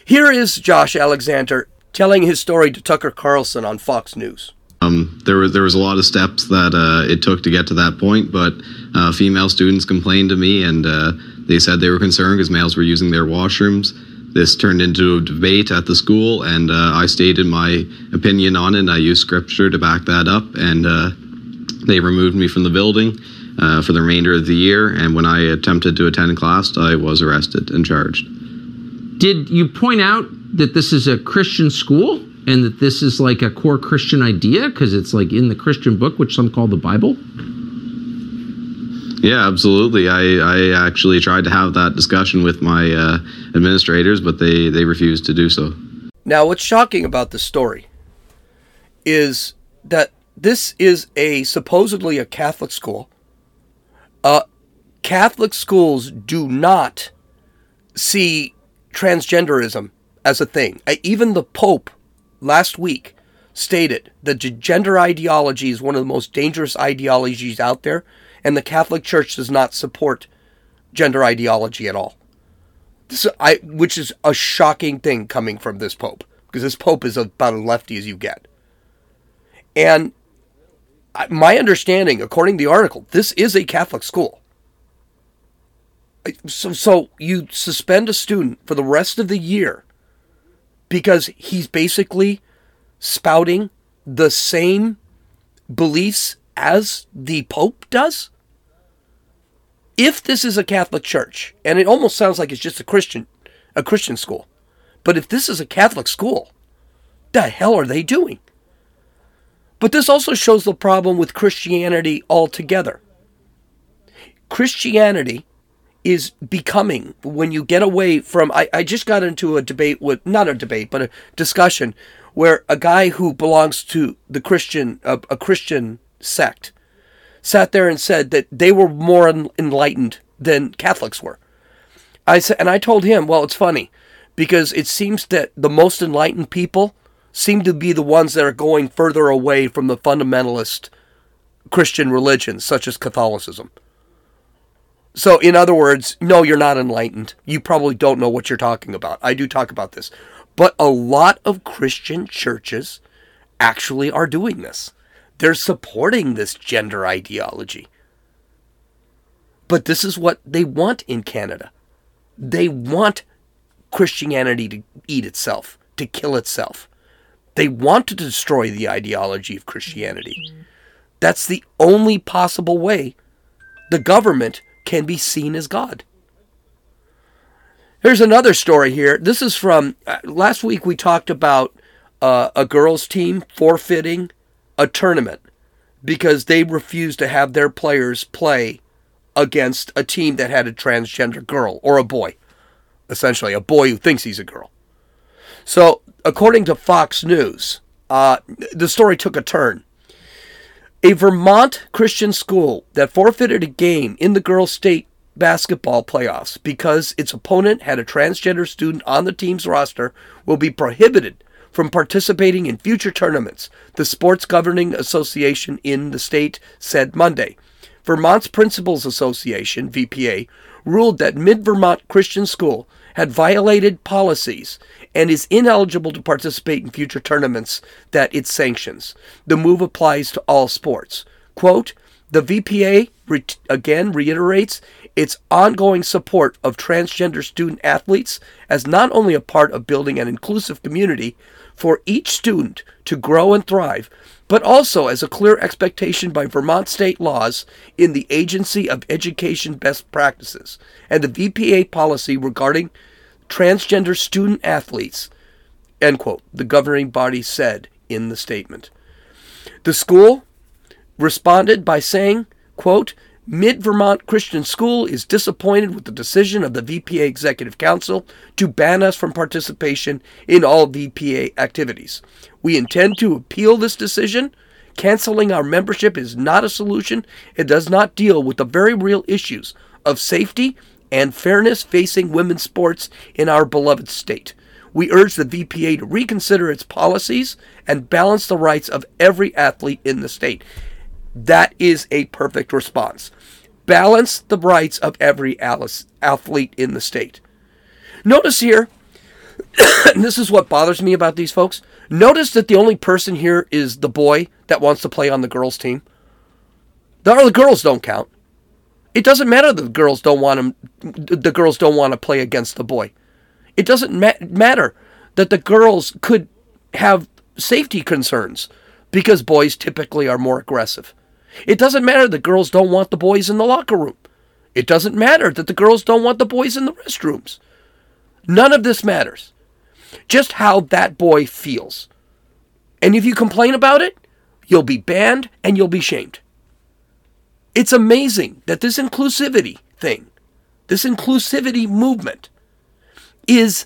Here 0.05 0.31
is 0.31 0.55
josh 0.55 0.95
alexander 0.95 1.67
telling 1.93 2.23
his 2.23 2.39
story 2.39 2.71
to 2.71 2.81
tucker 2.81 3.11
carlson 3.11 3.65
on 3.65 3.77
fox 3.77 4.15
news. 4.15 4.53
Um, 4.81 5.21
there 5.25 5.37
was 5.37 5.53
there 5.53 5.63
was 5.63 5.75
a 5.75 5.79
lot 5.79 5.97
of 5.97 6.05
steps 6.05 6.49
that 6.49 6.73
uh, 6.75 7.09
it 7.11 7.23
took 7.23 7.41
to 7.43 7.49
get 7.49 7.65
to 7.67 7.73
that 7.75 7.97
point, 7.99 8.31
but 8.31 8.53
uh, 8.93 9.13
female 9.13 9.47
students 9.47 9.85
complained 9.85 10.29
to 10.29 10.35
me, 10.35 10.61
and 10.61 10.85
uh, 10.85 11.13
they 11.47 11.57
said 11.57 11.79
they 11.79 11.89
were 11.89 11.99
concerned 11.99 12.37
because 12.37 12.49
males 12.49 12.75
were 12.75 12.83
using 12.83 13.09
their 13.09 13.25
washrooms 13.25 13.93
this 14.33 14.55
turned 14.55 14.81
into 14.81 15.17
a 15.17 15.21
debate 15.21 15.71
at 15.71 15.85
the 15.85 15.95
school, 15.95 16.43
and 16.43 16.71
uh, 16.71 16.91
I 16.93 17.05
stated 17.05 17.45
my 17.45 17.85
opinion 18.13 18.55
on 18.55 18.75
it. 18.75 18.79
And 18.79 18.91
I 18.91 18.97
used 18.97 19.21
scripture 19.21 19.69
to 19.69 19.77
back 19.77 20.05
that 20.05 20.27
up, 20.27 20.43
and 20.55 20.85
uh, 20.85 21.11
they 21.85 21.99
removed 21.99 22.35
me 22.35 22.47
from 22.47 22.63
the 22.63 22.69
building 22.69 23.17
uh, 23.59 23.81
for 23.81 23.93
the 23.93 24.01
remainder 24.01 24.33
of 24.33 24.45
the 24.45 24.55
year. 24.55 24.89
And 24.93 25.15
when 25.15 25.25
I 25.25 25.39
attempted 25.39 25.95
to 25.97 26.07
attend 26.07 26.35
class, 26.37 26.77
I 26.77 26.95
was 26.95 27.21
arrested 27.21 27.69
and 27.71 27.85
charged. 27.85 28.25
Did 29.19 29.49
you 29.49 29.67
point 29.67 30.01
out 30.01 30.25
that 30.57 30.73
this 30.73 30.91
is 30.91 31.07
a 31.07 31.17
Christian 31.17 31.69
school 31.69 32.15
and 32.45 32.63
that 32.63 32.79
this 32.79 33.01
is 33.01 33.19
like 33.19 33.41
a 33.41 33.49
core 33.49 33.77
Christian 33.77 34.21
idea 34.21 34.69
because 34.69 34.93
it's 34.93 35.13
like 35.13 35.31
in 35.31 35.49
the 35.49 35.55
Christian 35.55 35.97
book, 35.97 36.19
which 36.19 36.35
some 36.35 36.51
call 36.51 36.67
the 36.67 36.75
Bible? 36.75 37.15
Yeah, 39.23 39.47
absolutely. 39.47 40.09
I, 40.09 40.19
I 40.19 40.85
actually 40.85 41.21
tried 41.21 41.45
to 41.45 41.49
have 41.49 41.73
that 41.75 41.95
discussion 41.95 42.43
with 42.43 42.61
my 42.61 42.91
uh, 42.91 43.19
administrators, 43.55 44.19
but 44.19 44.37
they, 44.37 44.69
they 44.69 44.83
refused 44.83 45.25
to 45.27 45.33
do 45.33 45.49
so. 45.49 45.73
Now, 46.25 46.45
what's 46.45 46.61
shocking 46.61 47.05
about 47.05 47.31
this 47.31 47.41
story 47.41 47.87
is 49.05 49.53
that 49.85 50.11
this 50.35 50.75
is 50.77 51.07
a 51.15 51.45
supposedly 51.45 52.17
a 52.17 52.25
Catholic 52.25 52.71
school. 52.71 53.09
Uh, 54.25 54.41
Catholic 55.03 55.53
schools 55.53 56.11
do 56.11 56.49
not 56.49 57.09
see 57.95 58.53
transgenderism 58.91 59.91
as 60.25 60.41
a 60.41 60.45
thing. 60.45 60.81
Even 61.01 61.33
the 61.33 61.43
Pope 61.43 61.89
last 62.41 62.77
week 62.77 63.15
stated 63.53 64.11
that 64.21 64.35
gender 64.59 64.99
ideology 64.99 65.69
is 65.69 65.81
one 65.81 65.95
of 65.95 66.01
the 66.01 66.05
most 66.05 66.33
dangerous 66.33 66.75
ideologies 66.75 67.61
out 67.61 67.83
there 67.83 68.03
and 68.43 68.57
the 68.57 68.61
Catholic 68.61 69.03
Church 69.03 69.35
does 69.35 69.49
not 69.49 69.73
support 69.73 70.27
gender 70.93 71.23
ideology 71.23 71.87
at 71.87 71.95
all. 71.95 72.15
This, 73.07 73.27
I, 73.39 73.59
which 73.63 73.97
is 73.97 74.13
a 74.23 74.33
shocking 74.33 74.99
thing 74.99 75.27
coming 75.27 75.57
from 75.57 75.77
this 75.77 75.95
pope, 75.95 76.23
because 76.47 76.61
this 76.61 76.75
pope 76.75 77.05
is 77.05 77.17
about 77.17 77.53
as 77.53 77.61
lefty 77.61 77.97
as 77.97 78.07
you 78.07 78.17
get. 78.17 78.47
And 79.75 80.13
my 81.29 81.57
understanding, 81.57 82.21
according 82.21 82.57
to 82.57 82.63
the 82.63 82.71
article, 82.71 83.05
this 83.11 83.31
is 83.33 83.55
a 83.55 83.63
Catholic 83.63 84.03
school. 84.03 84.39
So, 86.47 86.71
so 86.73 87.09
you 87.19 87.47
suspend 87.51 88.07
a 88.07 88.13
student 88.13 88.59
for 88.65 88.75
the 88.75 88.83
rest 88.83 89.19
of 89.19 89.27
the 89.27 89.37
year 89.37 89.83
because 90.87 91.29
he's 91.35 91.67
basically 91.67 92.39
spouting 92.99 93.69
the 94.05 94.29
same 94.29 94.97
beliefs 95.73 96.37
as 96.55 97.07
the 97.13 97.43
Pope 97.43 97.85
does? 97.89 98.29
If 99.97 100.23
this 100.23 100.43
is 100.43 100.57
a 100.57 100.63
Catholic 100.63 101.03
church, 101.03 101.55
and 101.63 101.79
it 101.79 101.87
almost 101.87 102.15
sounds 102.15 102.39
like 102.39 102.51
it's 102.51 102.61
just 102.61 102.79
a 102.79 102.83
Christian, 102.83 103.27
a 103.75 103.83
Christian 103.83 104.17
school, 104.17 104.47
but 105.03 105.17
if 105.17 105.27
this 105.27 105.49
is 105.49 105.59
a 105.59 105.65
Catholic 105.65 106.07
school, 106.07 106.51
the 107.31 107.43
hell 107.43 107.75
are 107.75 107.85
they 107.85 108.03
doing? 108.03 108.39
But 109.79 109.91
this 109.91 110.07
also 110.07 110.33
shows 110.33 110.63
the 110.63 110.73
problem 110.73 111.17
with 111.17 111.33
Christianity 111.33 112.23
altogether. 112.29 113.01
Christianity 114.49 115.45
is 116.03 116.31
becoming, 116.31 117.15
when 117.23 117.51
you 117.51 117.63
get 117.63 117.81
away 117.81 118.19
from, 118.19 118.51
I, 118.53 118.69
I 118.73 118.83
just 118.83 119.05
got 119.05 119.23
into 119.23 119.57
a 119.57 119.61
debate 119.61 120.01
with, 120.01 120.25
not 120.25 120.47
a 120.47 120.53
debate, 120.53 120.89
but 120.91 121.01
a 121.01 121.09
discussion 121.35 121.95
where 122.33 122.63
a 122.67 122.77
guy 122.77 123.09
who 123.09 123.33
belongs 123.33 123.83
to 123.85 124.15
the 124.29 124.41
Christian, 124.41 124.99
a, 125.03 125.19
a 125.29 125.37
Christian 125.37 125.99
sect, 126.19 126.71
sat 127.43 127.71
there 127.71 127.87
and 127.87 128.01
said 128.01 128.31
that 128.31 128.47
they 128.51 128.71
were 128.71 128.89
more 128.89 129.29
enlightened 129.29 130.17
than 130.39 130.73
Catholics 130.73 131.21
were. 131.21 131.37
I 132.25 132.39
said, 132.39 132.57
and 132.57 132.69
I 132.69 132.79
told 132.79 133.03
him, 133.03 133.27
well, 133.27 133.43
it's 133.43 133.53
funny 133.53 133.91
because 134.35 134.73
it 134.73 134.87
seems 134.87 135.27
that 135.27 135.51
the 135.55 135.69
most 135.69 136.01
enlightened 136.01 136.49
people 136.49 136.95
seem 137.31 137.61
to 137.63 137.73
be 137.73 137.91
the 137.91 138.01
ones 138.01 138.33
that 138.33 138.45
are 138.45 138.53
going 138.53 138.87
further 138.87 139.27
away 139.27 139.67
from 139.67 139.87
the 139.87 139.97
fundamentalist 139.97 140.89
Christian 141.69 142.11
religions, 142.11 142.63
such 142.63 142.87
as 142.87 142.97
Catholicism. 142.97 143.71
So, 145.15 145.37
in 145.39 145.55
other 145.55 145.73
words, 145.75 146.17
no, 146.21 146.43
you're 146.43 146.57
not 146.57 146.77
enlightened. 146.77 147.35
You 147.45 147.59
probably 147.59 147.93
don't 147.93 148.19
know 148.19 148.29
what 148.29 148.49
you're 148.49 148.57
talking 148.57 148.95
about. 148.95 149.19
I 149.21 149.33
do 149.33 149.47
talk 149.47 149.69
about 149.69 149.91
this. 149.91 150.09
But 150.55 150.75
a 150.79 150.87
lot 150.87 151.39
of 151.45 151.63
Christian 151.63 152.25
churches 152.25 152.99
actually 153.59 154.09
are 154.09 154.27
doing 154.27 154.61
this. 154.61 154.93
They're 155.37 155.53
supporting 155.53 156.33
this 156.33 156.53
gender 156.53 157.05
ideology. 157.05 157.87
But 159.67 159.85
this 159.85 160.03
is 160.03 160.17
what 160.17 160.39
they 160.45 160.63
want 160.63 161.01
in 161.03 161.23
Canada. 161.23 161.71
They 162.37 162.67
want 162.67 163.23
Christianity 163.91 164.67
to 164.69 164.83
eat 165.07 165.25
itself, 165.25 165.77
to 165.97 166.05
kill 166.05 166.35
itself. 166.35 166.89
They 167.55 167.67
want 167.67 168.07
to 168.07 168.15
destroy 168.15 168.69
the 168.69 168.89
ideology 168.89 169.55
of 169.55 169.65
Christianity. 169.65 170.53
That's 171.19 171.47
the 171.47 171.63
only 171.79 172.17
possible 172.17 172.77
way 172.77 173.15
the 173.91 173.99
government 173.99 174.61
can 174.85 175.05
be 175.05 175.17
seen 175.17 175.55
as 175.55 175.67
God. 175.67 176.03
Here's 178.01 178.21
another 178.21 178.53
story 178.53 178.91
here. 178.91 179.17
This 179.17 179.41
is 179.41 179.55
from 179.55 179.95
uh, 180.05 180.17
last 180.25 180.63
week 180.63 180.85
we 180.85 180.95
talked 180.95 181.29
about 181.29 181.73
uh, 182.21 182.49
a 182.55 182.65
girls' 182.65 183.07
team 183.07 183.43
forfeiting 183.55 184.31
a 184.77 184.87
tournament 184.87 185.41
because 186.03 186.45
they 186.45 186.63
refused 186.63 187.19
to 187.19 187.27
have 187.27 187.53
their 187.53 187.69
players 187.69 188.23
play 188.23 188.79
against 189.35 189.91
a 189.95 190.03
team 190.03 190.35
that 190.35 190.49
had 190.49 190.67
a 190.67 190.73
transgender 190.73 191.45
girl 191.45 191.79
or 191.81 191.97
a 191.97 192.03
boy. 192.03 192.35
Essentially, 193.09 193.53
a 193.53 193.61
boy 193.61 193.89
who 193.89 193.97
thinks 193.97 194.23
he's 194.23 194.39
a 194.39 194.43
girl. 194.43 194.71
So, 195.65 196.01
according 196.25 196.65
to 196.65 196.75
Fox 196.75 197.23
News, 197.23 197.81
uh, 198.09 198.37
the 198.71 198.89
story 198.89 199.17
took 199.17 199.35
a 199.35 199.41
turn. 199.41 199.83
A 201.03 201.13
Vermont 201.13 201.87
Christian 201.91 202.31
school 202.31 202.85
that 202.93 203.11
forfeited 203.11 203.63
a 203.63 203.67
game 203.67 204.15
in 204.19 204.33
the 204.33 204.39
girls' 204.39 204.71
state 204.71 205.07
basketball 205.35 206.03
playoffs 206.03 206.61
because 206.61 207.15
its 207.17 207.33
opponent 207.33 207.81
had 207.81 207.99
a 207.99 208.05
transgender 208.05 208.67
student 208.67 209.03
on 209.05 209.25
the 209.25 209.33
team's 209.33 209.65
roster 209.65 210.13
will 210.45 210.57
be 210.57 210.69
prohibited 210.69 211.43
from 211.73 211.89
participating 211.89 212.67
in 212.67 212.77
future 212.77 213.11
tournaments, 213.11 213.69
the 213.95 214.05
Sports 214.05 214.45
Governing 214.45 214.93
Association 214.93 215.79
in 215.83 216.11
the 216.11 216.19
state 216.19 216.59
said 216.79 217.15
Monday. 217.15 217.57
Vermont's 218.05 218.47
Principals 218.47 219.05
Association, 219.05 219.89
VPA, 219.89 220.47
ruled 220.85 221.17
that 221.17 221.35
Mid 221.35 221.65
Vermont 221.65 222.07
Christian 222.07 222.45
School 222.45 222.87
had 223.15 223.31
violated 223.31 224.03
policies 224.03 224.79
and 225.15 225.29
is 225.29 225.47
ineligible 225.49 226.11
to 226.11 226.21
participate 226.21 226.83
in 226.83 226.91
future 226.91 227.19
tournaments 227.19 227.81
that 228.11 228.33
it 228.33 228.45
sanctions. 228.47 229.15
The 229.47 229.57
move 229.57 229.81
applies 229.81 230.31
to 230.31 230.43
all 230.47 230.67
sports. 230.67 231.25
Quote, 231.55 231.93
the 232.31 232.41
VPA 232.41 233.09
re- 233.27 233.45
again 233.69 234.11
reiterates 234.11 234.81
its 235.15 235.37
ongoing 235.51 236.01
support 236.01 236.57
of 236.63 236.75
transgender 236.75 237.43
student 237.43 237.79
athletes 237.83 238.39
as 238.69 238.87
not 238.87 239.11
only 239.11 239.35
a 239.35 239.39
part 239.39 239.71
of 239.71 239.85
building 239.85 240.19
an 240.19 240.27
inclusive 240.27 240.81
community 240.81 241.35
for 241.75 242.01
each 242.05 242.29
student 242.29 242.83
to 243.05 243.15
grow 243.15 243.53
and 243.53 243.65
thrive, 243.65 244.09
but 244.47 244.63
also 244.63 245.07
as 245.07 245.23
a 245.23 245.27
clear 245.27 245.57
expectation 245.59 246.31
by 246.31 246.45
Vermont 246.45 246.87
state 246.87 247.19
laws 247.19 247.65
in 247.97 248.13
the 248.13 248.27
Agency 248.29 248.89
of 248.89 249.05
Education 249.09 249.75
Best 249.75 250.09
Practices 250.11 250.77
and 251.09 251.23
the 251.23 251.49
VPA 251.49 251.89
policy 251.91 252.37
regarding 252.37 252.89
transgender 253.49 254.17
student 254.17 254.61
athletes, 254.63 255.29
end 256.01 256.19
quote, 256.19 256.41
the 256.53 256.63
governing 256.63 257.09
body 257.09 257.41
said 257.41 257.87
in 258.09 258.29
the 258.29 258.37
statement. 258.37 258.89
The 259.83 259.93
school 259.93 260.43
responded 261.17 261.85
by 261.85 261.99
saying, 261.99 262.45
quote, 262.75 263.13
Mid 263.45 263.83
Vermont 263.83 264.25
Christian 264.25 264.63
School 264.63 265.05
is 265.05 265.25
disappointed 265.25 265.93
with 265.93 266.05
the 266.05 266.13
decision 266.13 266.63
of 266.63 266.73
the 266.73 266.81
VPA 266.81 267.25
Executive 267.25 267.77
Council 267.77 268.25
to 268.55 268.69
ban 268.69 269.03
us 269.03 269.17
from 269.17 269.33
participation 269.33 270.23
in 270.47 270.63
all 270.63 270.87
VPA 270.87 271.51
activities. 271.57 272.21
We 272.61 272.77
intend 272.77 273.17
to 273.17 273.35
appeal 273.35 273.75
this 273.75 273.97
decision. 273.97 274.55
Canceling 274.95 275.51
our 275.51 275.63
membership 275.63 276.17
is 276.17 276.37
not 276.37 276.63
a 276.63 276.69
solution. 276.69 277.25
It 277.57 277.67
does 277.67 277.89
not 277.89 278.15
deal 278.15 278.41
with 278.41 278.55
the 278.55 278.63
very 278.63 278.93
real 278.93 279.25
issues 279.27 279.73
of 280.05 280.21
safety 280.21 280.77
and 281.11 281.35
fairness 281.35 281.83
facing 281.83 282.31
women's 282.31 282.63
sports 282.63 283.09
in 283.35 283.49
our 283.49 283.65
beloved 283.65 284.07
state. 284.07 284.53
We 284.93 285.11
urge 285.11 285.35
the 285.35 285.43
VPA 285.43 285.99
to 285.99 286.05
reconsider 286.05 286.71
its 286.71 286.83
policies 286.83 287.57
and 287.85 288.09
balance 288.09 288.47
the 288.47 288.57
rights 288.57 288.87
of 288.87 289.03
every 289.19 289.53
athlete 289.57 289.99
in 290.05 290.21
the 290.21 290.29
state. 290.29 290.63
That 291.35 291.73
is 291.79 292.07
a 292.11 292.25
perfect 292.25 292.73
response. 292.73 293.31
Balance 293.85 294.39
the 294.39 294.57
rights 294.57 294.97
of 294.99 295.15
every 295.19 295.59
athlete 295.59 296.73
in 296.77 296.93
the 296.93 297.01
state. 297.01 297.41
Notice 298.23 298.59
here, 298.59 298.87
this 300.15 300.37
is 300.37 300.51
what 300.51 300.69
bothers 300.69 301.01
me 301.01 301.13
about 301.13 301.35
these 301.35 301.51
folks. 301.51 301.81
Notice 302.09 302.51
that 302.51 302.67
the 302.67 302.75
only 302.75 302.95
person 302.95 303.35
here 303.35 303.67
is 303.71 303.97
the 303.97 304.09
boy 304.09 304.47
that 304.67 304.81
wants 304.81 305.01
to 305.01 305.09
play 305.09 305.29
on 305.29 305.41
the 305.41 305.47
girls' 305.47 305.77
team. 305.77 306.01
The 307.23 307.33
other 307.33 307.51
girls 307.51 307.81
don't 307.81 308.03
count. 308.03 308.29
It 309.13 309.23
doesn't 309.23 309.49
matter 309.49 309.71
that 309.71 309.81
the 309.81 309.89
girls 309.89 310.21
don't 310.21 310.41
want 310.41 310.59
him. 310.59 310.75
The 310.99 311.51
girls 311.51 311.77
don't 311.77 311.95
want 311.95 312.13
to 312.13 312.17
play 312.17 312.39
against 312.39 312.75
the 312.75 312.83
boy. 312.83 313.11
It 313.77 313.85
doesn't 313.85 314.13
ma- 314.13 314.33
matter 314.41 314.95
that 315.35 315.49
the 315.49 315.57
girls 315.57 316.15
could 316.21 316.47
have 316.93 317.27
safety 317.57 318.01
concerns 318.01 318.69
because 319.11 319.43
boys 319.43 319.75
typically 319.75 320.27
are 320.27 320.37
more 320.37 320.59
aggressive. 320.59 321.13
It 321.67 321.77
doesn't 321.77 322.05
matter 322.05 322.27
that 322.27 322.43
girls 322.43 322.69
don't 322.69 322.91
want 322.91 323.11
the 323.11 323.17
boys 323.17 323.49
in 323.49 323.57
the 323.57 323.65
locker 323.65 323.97
room. 323.97 324.17
It 324.75 324.87
doesn't 324.87 325.15
matter 325.15 325.51
that 325.51 325.67
the 325.67 325.73
girls 325.73 326.03
don't 326.03 326.23
want 326.23 326.39
the 326.39 326.45
boys 326.45 326.75
in 326.75 326.85
the 326.85 326.93
restrooms. 326.93 327.59
None 328.47 328.73
of 328.73 328.83
this 328.83 329.03
matters. 329.03 329.53
Just 330.27 330.53
how 330.53 330.81
that 330.81 331.17
boy 331.17 331.45
feels. 331.45 332.09
And 333.01 333.15
if 333.15 333.25
you 333.25 333.35
complain 333.35 333.73
about 333.73 334.01
it, 334.01 334.17
you'll 334.67 334.83
be 334.83 334.97
banned 334.97 335.49
and 335.63 335.77
you'll 335.77 335.87
be 335.87 335.99
shamed. 335.99 336.39
It's 337.75 337.93
amazing 337.93 338.61
that 338.65 338.81
this 338.81 338.97
inclusivity 338.97 339.79
thing, 339.97 340.27
this 340.87 341.03
inclusivity 341.03 341.87
movement, 341.87 342.49
is 343.47 343.85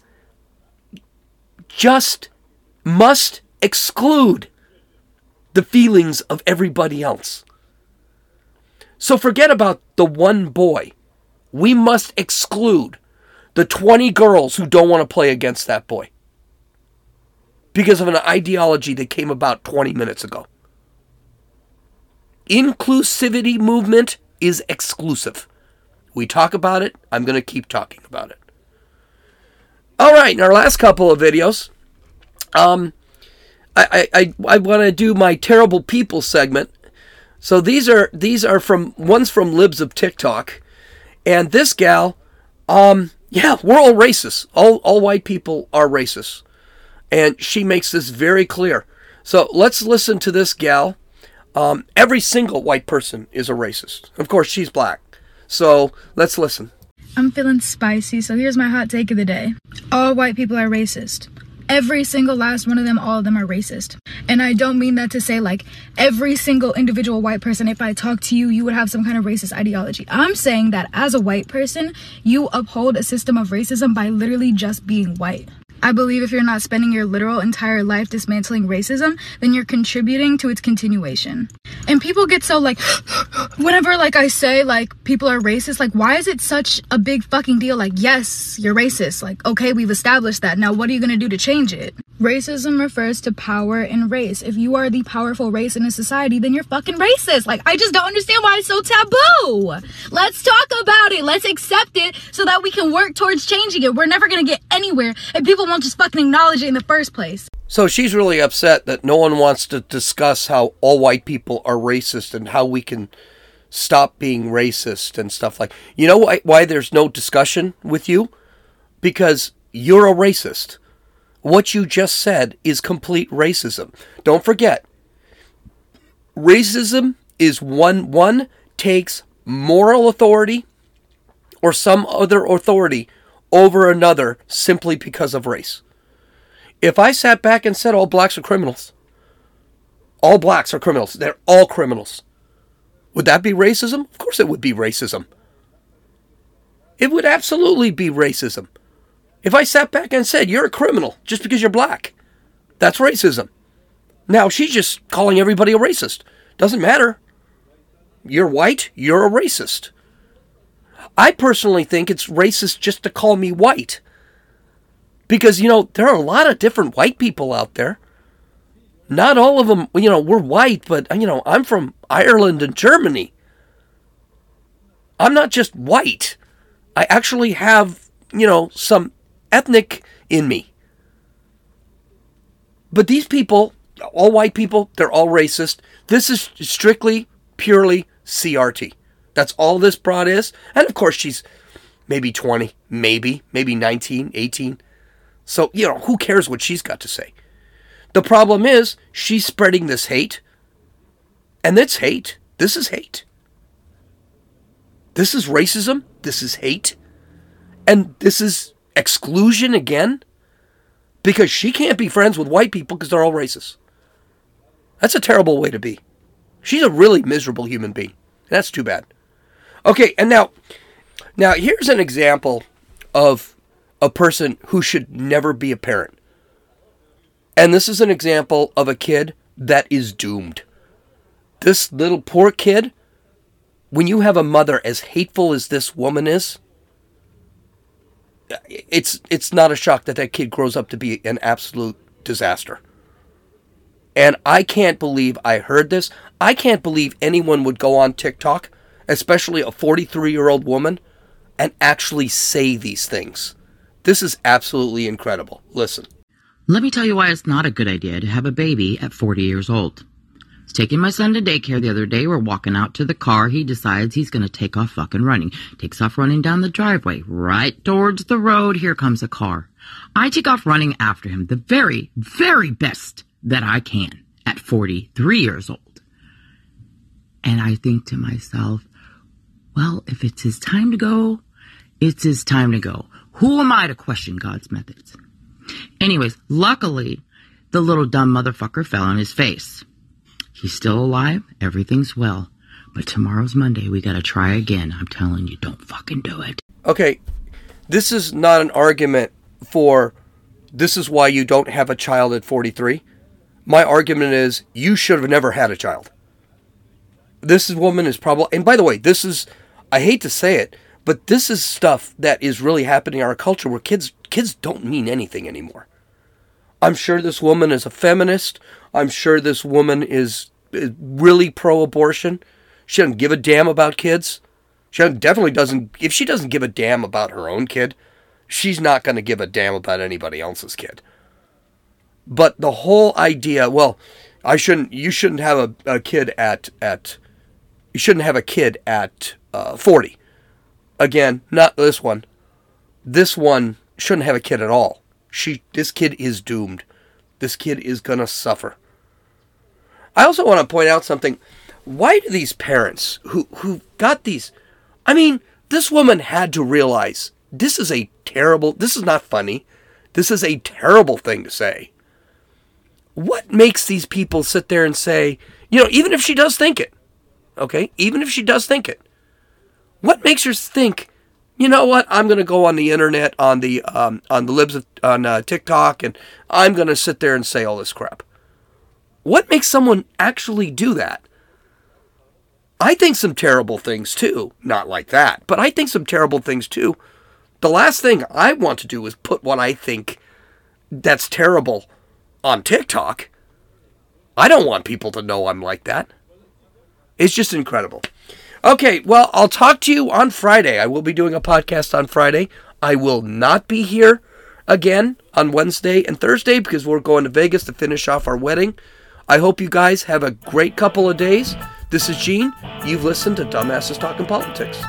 just 1.68 2.30
must 2.84 3.42
exclude 3.62 4.48
the 5.54 5.64
feelings 5.64 6.22
of 6.22 6.44
everybody 6.46 7.02
else. 7.02 7.44
So 8.98 9.18
forget 9.18 9.52
about 9.52 9.82
the 9.96 10.06
one 10.06 10.50
boy. 10.50 10.92
We 11.52 11.74
must 11.74 12.14
exclude 12.18 12.98
the 13.54 13.66
20 13.66 14.12
girls 14.12 14.56
who 14.56 14.66
don't 14.66 14.90
want 14.90 15.02
to 15.02 15.14
play 15.14 15.30
against 15.32 15.68
that 15.68 15.88
boy 15.88 16.10
because 17.74 18.02
of 18.02 18.08
an 18.08 18.18
ideology 18.18 18.94
that 18.96 19.10
came 19.10 19.30
about 19.30 19.64
20 19.64 19.94
minutes 19.94 20.24
ago. 20.24 20.48
Inclusivity 22.50 23.60
movement 23.60 24.18
is 24.40 24.64
exclusive. 24.70 25.48
We 26.14 26.26
talk 26.26 26.54
about 26.54 26.82
it. 26.82 26.96
I'm 27.12 27.26
going 27.26 27.36
to 27.36 27.42
keep 27.42 27.68
talking 27.68 28.00
about 28.06 28.32
it. 28.32 28.40
All 30.00 30.14
right, 30.14 30.36
in 30.36 30.42
our 30.42 30.54
last 30.54 30.78
couple 30.78 31.12
of 31.12 31.20
videos, 31.20 31.70
um, 32.54 32.94
I, 33.76 34.08
I, 34.14 34.20
I, 34.20 34.34
I 34.48 34.58
want 34.58 34.84
to 34.84 34.92
do 34.92 35.14
my 35.14 35.36
terrible 35.36 35.82
people 35.82 36.22
segment 36.22 36.72
so 37.40 37.62
these 37.62 37.88
are 37.88 38.10
these 38.14 38.44
are 38.44 38.60
from 38.60 38.94
one's 38.98 39.30
from 39.30 39.54
Libs 39.54 39.82
of 39.82 39.94
TikTok, 39.94 40.62
and 41.26 41.52
this 41.52 41.74
gal, 41.74 42.18
um, 42.68 43.12
yeah, 43.30 43.58
we're 43.64 43.78
all 43.78 43.94
racist. 43.94 44.48
All 44.54 44.78
all 44.78 45.02
white 45.02 45.24
people 45.24 45.70
are 45.72 45.88
racist, 45.88 46.44
and 47.12 47.42
she 47.42 47.64
makes 47.64 47.92
this 47.92 48.10
very 48.10 48.46
clear. 48.46 48.86
So 49.24 49.50
let's 49.54 49.82
listen 49.82 50.20
to 50.20 50.32
this 50.32 50.54
gal. 50.54 50.98
Um, 51.54 51.86
every 51.96 52.20
single 52.20 52.64
white 52.64 52.86
person 52.86 53.28
is 53.32 53.50
a 53.50 53.54
racist. 53.54 54.18
Of 54.18 54.28
course, 54.28 54.48
she's 54.48 54.70
black. 54.70 55.02
So 55.48 55.92
let's 56.16 56.38
listen. 56.38 56.72
I'm 57.16 57.32
feeling 57.32 57.62
spicy, 57.62 58.22
so 58.22 58.38
here's 58.38 58.58
my 58.58 58.70
hot 58.70 58.90
take 58.90 59.10
of 59.10 59.18
the 59.18 59.26
day. 59.26 59.56
All 59.92 60.14
white 60.14 60.36
people 60.36 60.56
are 60.56 60.70
racist 60.70 61.30
every 61.70 62.04
single 62.04 62.36
last 62.36 62.68
one 62.68 62.78
of 62.78 62.86
them, 62.86 62.98
all 63.00 63.20
of 63.20 63.24
them 63.24 63.38
are 63.38 63.46
racist. 63.46 63.98
And 64.28 64.42
I 64.42 64.54
don't 64.54 64.80
mean 64.80 64.96
that 64.96 65.12
to 65.12 65.22
say 65.22 65.40
like 65.40 65.66
every 65.98 66.36
single 66.36 66.74
individual 66.74 67.22
white 67.22 67.42
person, 67.42 67.68
if 67.68 67.82
I 67.82 67.94
talk 67.94 68.22
to 68.22 68.38
you, 68.38 68.50
you 68.50 68.66
would 68.66 68.74
have 68.74 68.90
some 68.90 69.04
kind 69.04 69.18
of 69.18 69.26
racist 69.26 69.54
ideology. 69.54 70.06
I'm 70.10 70.36
saying 70.36 70.72
that 70.72 70.90
as 70.94 71.14
a 71.14 71.20
white 71.20 71.48
person, 71.48 71.94
you 72.24 72.50
uphold 72.54 72.98
a 72.98 73.04
system 73.04 73.38
of 73.38 73.50
racism 73.50 73.94
by 73.94 74.10
literally 74.10 74.52
just 74.52 74.86
being 74.86 75.16
white. 75.16 75.50
I 75.84 75.92
believe 75.92 76.24
if 76.24 76.32
you're 76.32 76.44
not 76.44 76.62
spending 76.62 76.92
your 76.92 77.06
literal 77.06 77.40
entire 77.40 77.84
life 77.84 78.10
dismantling 78.10 78.68
racism, 78.68 79.20
then 79.40 79.54
you're 79.54 79.66
contributing 79.66 80.38
to 80.40 80.50
its 80.50 80.62
continuation. 80.62 81.50
And 81.88 82.02
people 82.02 82.26
get 82.26 82.44
so 82.44 82.60
like, 82.60 82.80
whenever 83.58 83.98
like 83.98 84.16
I 84.16 84.28
say 84.28 84.64
like 84.64 85.04
people 85.04 85.28
are 85.28 85.40
racist, 85.40 85.80
like 85.80 85.92
why 85.92 86.16
is 86.16 86.28
it 86.28 86.42
such 86.42 86.82
a 86.92 86.98
big 86.98 87.24
fucking 87.24 87.60
deal? 87.60 87.78
Like, 87.78 87.94
yes, 87.96 88.58
you're 88.60 88.76
racist. 88.76 89.22
Like, 89.22 89.46
okay, 89.46 89.74
we've 89.74 89.92
established 89.92 90.42
that. 90.42 90.58
Now 90.58 90.74
what 90.74 90.90
are 90.90 90.94
you 90.94 91.00
gonna 91.00 91.18
do 91.18 91.30
to 91.30 91.38
change 91.38 91.74
it? 91.74 91.96
Racism 92.20 92.80
refers 92.80 93.22
to 93.22 93.32
power 93.32 93.82
and 93.82 94.10
race. 94.10 94.42
If 94.42 94.58
you 94.58 94.74
are 94.74 94.90
the 94.90 95.04
powerful 95.04 95.52
race 95.52 95.76
in 95.76 95.86
a 95.86 95.92
society, 95.92 96.40
then 96.40 96.52
you're 96.52 96.64
fucking 96.64 96.96
racist. 96.96 97.46
Like, 97.46 97.62
I 97.68 97.78
just 97.78 97.94
don't 97.94 98.06
understand 98.06 98.42
why 98.42 98.58
it's 98.58 98.68
so 98.68 98.82
taboo. 98.82 99.88
Let's 100.10 100.42
talk 100.42 100.66
about 100.82 101.12
it. 101.12 101.24
Let's 101.24 101.46
accept 101.46 101.92
it 101.94 102.16
so 102.32 102.44
that 102.46 102.64
we 102.64 102.72
can 102.72 102.92
work 102.92 103.14
towards 103.14 103.46
changing 103.46 103.84
it. 103.84 103.94
We're 103.94 104.08
never 104.08 104.28
gonna 104.28 104.44
get 104.44 104.62
anywhere 104.72 105.14
if 105.36 105.46
people 105.46 105.68
won't 105.68 105.84
just 105.84 106.00
fucking 106.00 106.26
acknowledge 106.26 106.64
it 106.64 106.70
in 106.70 106.74
the 106.74 106.82
first 106.82 107.14
place. 107.14 107.50
So 107.68 107.86
she's 107.86 108.16
really 108.16 108.40
upset 108.40 108.88
that 108.88 109.04
no 109.04 109.18
one 109.18 109.38
wants 109.38 109.68
to 109.68 109.82
discuss 109.82 110.48
how 110.48 110.74
all 110.82 110.98
white 110.98 111.24
people 111.24 111.62
are 111.66 111.76
racist 111.76 112.34
and 112.34 112.50
how 112.50 112.66
we 112.66 112.82
can 112.82 113.10
stop 113.70 114.18
being 114.18 114.46
racist 114.46 115.20
and 115.20 115.32
stuff 115.32 115.60
like. 115.60 115.72
You 115.96 116.08
know 116.08 116.18
why 116.18 116.42
why 116.44 116.66
there's 116.66 116.92
no 116.92 117.10
discussion 117.10 117.76
with 117.84 118.10
you? 118.10 118.32
Because 119.02 119.52
you're 119.72 120.08
a 120.08 120.16
racist. 120.16 120.80
What 121.48 121.74
you 121.74 121.86
just 121.86 122.18
said 122.18 122.58
is 122.66 122.82
complete 122.82 123.32
racism. 123.32 123.94
Don't 124.26 124.44
forget. 124.44 124.84
Racism 126.36 127.16
is 127.40 127.62
one 127.62 128.12
one 128.12 128.50
takes 128.76 129.24
moral 129.46 130.10
authority 130.10 130.66
or 131.62 131.72
some 131.72 132.06
other 132.08 132.44
authority 132.44 133.08
over 133.50 133.90
another 133.90 134.38
simply 134.48 134.98
because 134.98 135.34
of 135.34 135.46
race. 135.46 135.84
If 136.82 137.00
I 137.00 137.14
sat 137.14 137.42
back 137.42 137.66
and 137.66 137.78
said 137.78 137.96
all 137.96 138.08
blacks 138.08 138.38
are 138.38 138.42
criminals, 138.42 138.92
all 140.22 140.40
blacks 140.40 140.74
are 140.74 140.82
criminals, 140.82 141.14
they're 141.14 141.38
all 141.46 141.66
criminals, 141.66 142.24
would 143.14 143.24
that 143.24 143.42
be 143.42 143.54
racism? 143.54 144.02
Of 144.02 144.18
course 144.18 144.42
it 144.42 144.50
would 144.50 144.60
be 144.60 144.74
racism. 144.74 145.28
It 146.98 147.10
would 147.10 147.24
absolutely 147.24 147.92
be 147.92 148.10
racism. 148.10 148.68
If 149.48 149.56
I 149.56 149.64
sat 149.64 149.92
back 149.92 150.12
and 150.12 150.28
said, 150.28 150.50
you're 150.50 150.66
a 150.66 150.70
criminal 150.70 151.16
just 151.24 151.42
because 151.42 151.62
you're 151.62 151.70
black, 151.70 152.14
that's 152.80 152.98
racism. 152.98 153.48
Now, 154.28 154.50
she's 154.50 154.74
just 154.74 155.08
calling 155.08 155.40
everybody 155.40 155.72
a 155.72 155.78
racist. 155.78 156.24
Doesn't 156.58 156.82
matter. 156.82 157.22
You're 158.26 158.50
white, 158.50 158.90
you're 158.94 159.26
a 159.26 159.30
racist. 159.30 159.92
I 161.18 161.32
personally 161.32 161.86
think 161.86 162.10
it's 162.10 162.28
racist 162.28 162.82
just 162.82 163.04
to 163.04 163.10
call 163.10 163.38
me 163.38 163.54
white. 163.54 164.02
Because, 165.30 165.62
you 165.62 165.70
know, 165.70 165.90
there 165.94 166.10
are 166.10 166.16
a 166.16 166.20
lot 166.20 166.50
of 166.50 166.60
different 166.60 166.98
white 166.98 167.18
people 167.18 167.54
out 167.54 167.76
there. 167.76 168.00
Not 169.08 169.38
all 169.38 169.62
of 169.62 169.68
them, 169.68 169.88
you 169.96 170.10
know, 170.10 170.20
we're 170.20 170.40
white, 170.40 170.84
but, 170.86 171.08
you 171.18 171.26
know, 171.26 171.42
I'm 171.46 171.64
from 171.64 171.94
Ireland 172.10 172.62
and 172.62 172.76
Germany. 172.76 173.32
I'm 175.18 175.34
not 175.34 175.52
just 175.52 175.74
white. 175.74 176.36
I 176.98 177.08
actually 177.10 177.54
have, 177.54 178.10
you 178.34 178.46
know, 178.46 178.68
some 178.74 179.14
ethnic 179.52 180.04
in 180.30 180.48
me. 180.48 180.74
But 182.92 183.08
these 183.08 183.28
people, 183.28 183.74
all 184.14 184.32
white 184.32 184.54
people, 184.54 184.90
they're 184.96 185.12
all 185.12 185.28
racist. 185.28 185.80
This 186.08 186.30
is 186.30 186.50
strictly, 186.62 187.28
purely 187.58 188.08
CRT. 188.26 188.94
That's 189.34 189.54
all 189.54 189.78
this 189.78 189.96
broad 189.96 190.28
is. 190.28 190.54
And 190.74 190.88
of 190.88 190.94
course, 190.94 191.16
she's 191.16 191.44
maybe 192.08 192.32
20, 192.32 192.72
maybe, 192.90 193.44
maybe 193.52 193.76
19, 193.76 194.32
18. 194.34 194.82
So, 195.46 195.70
you 195.74 195.88
know, 195.88 196.00
who 196.00 196.18
cares 196.18 196.50
what 196.50 196.62
she's 196.62 196.82
got 196.82 197.00
to 197.02 197.08
say? 197.08 197.34
The 198.14 198.22
problem 198.22 198.66
is, 198.66 198.96
she's 199.12 199.46
spreading 199.46 199.88
this 199.88 200.06
hate. 200.08 200.42
And 201.64 201.78
it's 201.78 201.98
hate. 201.98 202.38
This 202.58 202.76
is 202.76 202.88
hate. 202.88 203.26
This 205.14 205.36
is 205.36 205.48
racism. 205.48 206.04
This 206.22 206.42
is 206.42 206.56
hate. 206.56 206.96
And 207.86 208.16
this 208.20 208.42
is 208.42 208.74
exclusion 208.98 209.74
again. 209.74 210.24
Because 211.24 211.52
she 211.52 211.72
can't 211.72 211.98
be 211.98 212.08
friends 212.08 212.38
with 212.38 212.48
white 212.48 212.72
people 212.72 212.98
because 212.98 213.10
they're 213.10 213.24
all 213.24 213.34
racist. 213.34 213.76
That's 215.00 215.16
a 215.16 215.20
terrible 215.20 215.60
way 215.60 215.70
to 215.70 215.80
be. 215.80 216.00
She's 216.62 216.84
a 216.84 216.90
really 216.90 217.22
miserable 217.22 217.66
human 217.66 217.92
being. 217.92 218.14
That's 218.50 218.72
too 218.72 218.84
bad. 218.84 219.06
Okay, 219.86 220.14
and 220.18 220.30
now 220.30 220.52
now 221.36 221.54
here's 221.54 221.90
an 221.90 222.00
example 222.00 222.64
of 223.14 223.56
a 224.02 224.10
person 224.10 224.58
who 224.68 224.82
should 224.82 225.10
never 225.10 225.54
be 225.54 225.72
a 225.72 225.78
parent. 225.78 226.18
And 227.56 227.74
this 227.74 227.90
is 227.90 228.02
an 228.02 228.12
example 228.12 228.72
of 228.78 228.88
a 228.88 228.96
kid 228.96 229.34
that 229.58 229.88
is 229.90 230.14
doomed. 230.14 230.62
This 231.62 231.92
little 231.92 232.22
poor 232.22 232.52
kid, 232.52 232.94
when 233.90 234.08
you 234.08 234.22
have 234.22 234.38
a 234.38 234.44
mother 234.44 234.80
as 234.86 235.00
hateful 235.00 235.54
as 235.54 235.68
this 235.68 235.96
woman 235.96 236.28
is, 236.28 236.60
it's 238.70 239.20
it's 239.30 239.54
not 239.54 239.72
a 239.72 239.76
shock 239.76 240.06
that 240.06 240.16
that 240.16 240.34
kid 240.34 240.50
grows 240.50 240.76
up 240.76 240.90
to 240.90 240.98
be 240.98 241.22
an 241.26 241.40
absolute 241.42 241.96
disaster. 242.24 242.80
And 244.16 244.36
I 244.46 244.64
can't 244.64 244.98
believe 244.98 245.38
I 245.46 245.60
heard 245.60 245.90
this. 245.90 246.10
I 246.42 246.54
can't 246.56 246.82
believe 246.82 247.16
anyone 247.22 247.64
would 247.64 247.78
go 247.78 247.96
on 247.96 248.14
TikTok, 248.14 248.72
especially 249.08 249.62
a 249.62 249.72
43 249.72 250.32
year 250.32 250.50
old 250.50 250.66
woman, 250.66 251.00
and 251.60 251.72
actually 251.80 252.28
say 252.28 252.78
these 252.78 253.06
things. 253.06 253.56
This 254.04 254.24
is 254.24 254.38
absolutely 254.44 255.08
incredible. 255.08 255.62
Listen. 255.72 256.08
Let 256.68 256.84
me 256.84 256.92
tell 256.92 257.06
you 257.06 257.16
why 257.16 257.30
it's 257.30 257.48
not 257.48 257.66
a 257.66 257.72
good 257.72 257.88
idea 257.88 258.20
to 258.20 258.28
have 258.28 258.46
a 258.46 258.52
baby 258.52 259.00
at 259.00 259.14
40 259.14 259.44
years 259.44 259.70
old. 259.70 260.06
Taking 260.78 261.00
my 261.00 261.10
son 261.10 261.34
to 261.34 261.42
daycare 261.42 261.82
the 261.82 261.90
other 261.90 262.06
day. 262.06 262.28
We're 262.28 262.38
walking 262.38 262.76
out 262.76 262.94
to 262.94 263.06
the 263.06 263.16
car. 263.16 263.50
He 263.50 263.64
decides 263.64 264.14
he's 264.14 264.30
going 264.30 264.44
to 264.44 264.50
take 264.50 264.78
off 264.78 264.92
fucking 264.92 265.24
running. 265.24 265.52
Takes 265.80 266.00
off 266.04 266.20
running 266.20 266.44
down 266.44 266.62
the 266.62 266.70
driveway. 266.70 267.24
Right 267.26 267.84
towards 267.84 268.26
the 268.26 268.38
road. 268.38 268.78
Here 268.78 268.94
comes 268.94 269.24
a 269.24 269.28
car. 269.28 269.68
I 270.16 270.30
take 270.30 270.48
off 270.48 270.68
running 270.68 270.96
after 271.00 271.30
him. 271.30 271.48
The 271.48 271.56
very, 271.56 272.12
very 272.16 272.70
best 272.70 273.24
that 273.42 273.64
I 273.64 273.80
can 273.80 274.24
at 274.46 274.60
43 274.60 275.40
years 275.40 275.72
old. 275.72 275.80
And 277.44 277.60
I 277.60 277.74
think 277.74 278.06
to 278.10 278.16
myself, 278.16 278.84
well, 279.76 280.04
if 280.06 280.24
it's 280.24 280.44
his 280.44 280.60
time 280.60 280.92
to 280.92 280.98
go, 280.98 281.40
it's 282.00 282.22
his 282.22 282.44
time 282.44 282.74
to 282.74 282.80
go. 282.80 283.08
Who 283.32 283.62
am 283.62 283.72
I 283.72 283.88
to 283.88 283.96
question 283.96 284.36
God's 284.36 284.72
methods? 284.72 285.18
Anyways, 286.00 286.38
luckily, 286.50 287.22
the 287.72 287.82
little 287.82 288.06
dumb 288.06 288.32
motherfucker 288.32 288.86
fell 288.86 289.02
on 289.02 289.18
his 289.18 289.34
face. 289.34 289.84
He's 290.62 290.74
still 290.74 290.98
alive. 290.98 291.44
Everything's 291.62 292.18
well. 292.18 292.50
But 292.96 293.06
tomorrow's 293.06 293.54
Monday. 293.54 293.90
We 293.90 294.02
gotta 294.02 294.22
try 294.22 294.56
again. 294.56 294.96
I'm 294.98 295.08
telling 295.08 295.48
you, 295.48 295.58
don't 295.58 295.82
fucking 295.82 296.22
do 296.22 296.42
it. 296.42 296.60
Okay, 296.86 297.20
this 297.88 298.12
is 298.12 298.34
not 298.34 298.62
an 298.62 298.72
argument 298.72 299.32
for 299.64 300.14
this 300.74 300.98
is 300.98 301.10
why 301.10 301.28
you 301.28 301.46
don't 301.46 301.70
have 301.70 301.90
a 301.90 301.96
child 301.96 302.34
at 302.34 302.44
43. 302.46 303.04
My 303.66 303.84
argument 303.84 304.34
is 304.34 304.64
you 304.74 304.96
should 304.96 305.20
have 305.20 305.30
never 305.30 305.52
had 305.52 305.72
a 305.72 305.78
child. 305.78 306.12
This 307.42 307.70
woman 307.70 308.06
is 308.06 308.18
probably, 308.18 308.48
and 308.52 308.66
by 308.66 308.76
the 308.76 308.84
way, 308.84 308.98
this 308.98 309.24
is, 309.24 309.46
I 309.92 310.00
hate 310.00 310.22
to 310.22 310.30
say 310.30 310.56
it, 310.56 310.76
but 311.06 311.28
this 311.28 311.50
is 311.50 311.64
stuff 311.64 312.14
that 312.18 312.42
is 312.42 312.62
really 312.62 312.84
happening 312.84 313.20
in 313.20 313.26
our 313.26 313.36
culture 313.36 313.70
where 313.70 313.80
kids 313.80 314.12
kids 314.30 314.56
don't 314.56 314.84
mean 314.84 315.08
anything 315.08 315.48
anymore. 315.48 315.88
I'm 316.82 316.96
sure 316.96 317.22
this 317.22 317.42
woman 317.42 317.72
is 317.72 317.86
a 317.86 317.90
feminist. 317.90 318.60
I'm 318.94 319.10
sure 319.10 319.40
this 319.40 319.66
woman 319.66 320.04
is, 320.04 320.52
is 320.72 320.92
really 321.00 321.50
pro-abortion. 321.50 322.42
She 322.86 323.02
doesn't 323.02 323.18
give 323.18 323.32
a 323.32 323.38
damn 323.38 323.68
about 323.68 323.98
kids. 323.98 324.42
She 324.92 325.08
definitely 325.10 325.52
doesn't. 325.52 325.96
If 326.00 326.14
she 326.14 326.26
doesn't 326.26 326.50
give 326.50 326.64
a 326.64 326.68
damn 326.68 327.04
about 327.04 327.32
her 327.32 327.50
own 327.50 327.68
kid, 327.68 327.96
she's 328.48 328.80
not 328.80 329.04
going 329.04 329.18
to 329.18 329.22
give 329.22 329.42
a 329.42 329.48
damn 329.48 329.74
about 329.74 330.00
anybody 330.00 330.40
else's 330.40 330.76
kid. 330.76 331.02
But 332.26 332.60
the 332.60 332.72
whole 332.72 333.14
idea, 333.18 333.70
well, 333.70 333.98
I 334.46 334.56
shouldn't. 334.56 334.94
You 334.94 335.12
shouldn't 335.12 335.42
have 335.42 335.58
a, 335.86 335.96
a 335.96 336.00
kid 336.00 336.34
at 336.38 336.70
at. 336.82 337.18
You 337.94 338.00
shouldn't 338.00 338.26
have 338.26 338.36
a 338.36 338.42
kid 338.42 338.78
at 338.86 339.36
uh, 339.54 339.76
40 339.76 340.18
Again, 341.00 341.42
not 341.52 341.76
this 341.78 342.02
one. 342.02 342.26
This 343.06 343.38
one 343.38 343.78
shouldn't 343.98 344.26
have 344.26 344.36
a 344.36 344.40
kid 344.40 344.62
at 344.62 344.70
all. 344.70 345.04
She 345.30 345.64
this 345.74 345.92
kid 345.92 346.16
is 346.20 346.42
doomed. 346.42 346.84
This 347.40 347.56
kid 347.56 347.80
is 347.80 348.02
going 348.02 348.20
to 348.20 348.28
suffer. 348.28 348.76
I 350.16 350.26
also 350.26 350.46
want 350.46 350.60
to 350.60 350.68
point 350.68 350.90
out 350.90 351.06
something. 351.06 351.38
Why 351.86 352.20
do 352.20 352.30
these 352.30 352.54
parents 352.54 353.20
who 353.24 353.48
who 353.58 353.82
got 353.98 354.24
these 354.24 354.52
I 355.08 355.14
mean, 355.14 355.40
this 355.70 355.90
woman 355.90 356.20
had 356.20 356.52
to 356.54 356.64
realize 356.64 357.32
this 357.52 357.80
is 357.80 357.92
a 357.92 358.10
terrible 358.26 358.74
this 358.74 358.98
is 358.98 359.04
not 359.04 359.22
funny. 359.22 359.66
This 360.14 360.30
is 360.30 360.44
a 360.44 360.58
terrible 360.58 361.18
thing 361.18 361.44
to 361.44 361.50
say. 361.50 361.92
What 363.14 363.52
makes 363.52 363.86
these 363.88 364.06
people 364.06 364.44
sit 364.44 364.68
there 364.68 364.86
and 364.86 364.96
say, 364.96 365.40
you 365.70 365.80
know, 365.80 365.88
even 365.90 366.12
if 366.12 366.22
she 366.22 366.36
does 366.36 366.58
think 366.58 366.80
it, 366.80 366.94
okay, 367.58 367.92
even 367.98 368.22
if 368.22 368.30
she 368.30 368.44
does 368.44 368.66
think 368.66 368.90
it, 368.90 369.02
what 370.02 370.24
makes 370.24 370.44
her 370.44 370.54
think, 370.54 371.08
you 371.58 371.68
know 371.68 371.86
what? 371.86 372.06
I'm 372.10 372.28
going 372.28 372.38
to 372.38 372.44
go 372.44 372.66
on 372.66 372.76
the 372.76 372.92
internet 372.92 373.34
on 373.40 373.60
the 373.60 373.82
um, 373.84 374.22
on 374.30 374.46
the 374.46 374.52
libs 374.52 374.76
of, 374.76 374.86
on 375.04 375.26
uh, 375.26 375.42
TikTok 375.42 376.04
and 376.04 376.18
I'm 376.50 376.74
going 376.74 376.88
to 376.88 376.96
sit 376.96 377.20
there 377.20 377.36
and 377.36 377.46
say 377.46 377.66
all 377.66 377.78
this 377.78 377.94
crap. 377.94 378.24
What 379.24 379.50
makes 379.50 379.68
someone 379.68 380.06
actually 380.20 380.72
do 380.72 380.94
that? 380.94 381.22
I 382.80 382.94
think 382.94 383.16
some 383.16 383.34
terrible 383.34 383.80
things 383.80 384.14
too. 384.14 384.54
Not 384.64 384.88
like 384.88 385.08
that, 385.08 385.44
but 385.48 385.60
I 385.60 385.72
think 385.72 385.90
some 385.90 386.06
terrible 386.06 386.40
things 386.40 386.68
too. 386.68 386.96
The 387.62 387.70
last 387.70 388.02
thing 388.02 388.24
I 388.30 388.54
want 388.54 388.78
to 388.80 388.88
do 388.88 389.06
is 389.08 389.16
put 389.16 389.44
what 389.44 389.58
I 389.58 389.74
think 389.74 390.20
that's 390.92 391.28
terrible 391.28 391.86
on 392.44 392.62
TikTok. 392.62 393.30
I 394.38 394.48
don't 394.48 394.68
want 394.68 394.86
people 394.86 395.12
to 395.12 395.24
know 395.24 395.48
I'm 395.48 395.62
like 395.62 395.86
that. 395.86 396.12
It's 397.18 397.34
just 397.34 397.54
incredible. 397.54 398.04
Okay, 398.64 399.00
well, 399.02 399.30
I'll 399.34 399.48
talk 399.48 399.80
to 399.82 399.94
you 399.94 400.12
on 400.12 400.32
Friday. 400.32 400.80
I 400.80 400.88
will 400.88 401.02
be 401.02 401.14
doing 401.14 401.34
a 401.34 401.42
podcast 401.42 401.98
on 401.98 402.08
Friday. 402.08 402.50
I 402.82 402.96
will 402.96 403.22
not 403.22 403.68
be 403.68 403.84
here 403.84 404.22
again 404.68 405.18
on 405.34 405.52
Wednesday 405.52 406.04
and 406.04 406.20
Thursday 406.20 406.60
because 406.60 406.86
we're 406.86 407.00
going 407.00 407.24
to 407.24 407.30
Vegas 407.30 407.64
to 407.66 407.74
finish 407.74 408.08
off 408.08 408.28
our 408.28 408.38
wedding. 408.38 408.78
I 409.30 409.38
hope 409.38 409.62
you 409.62 409.70
guys 409.70 410.04
have 410.04 410.24
a 410.24 410.32
great 410.32 410.76
couple 410.76 411.10
of 411.10 411.18
days. 411.18 411.56
This 411.90 412.10
is 412.10 412.18
Gene. 412.18 412.54
You've 412.86 413.04
listened 413.04 413.38
to 413.38 413.46
Dumbasses 413.46 414.00
Talking 414.00 414.26
Politics. 414.26 414.82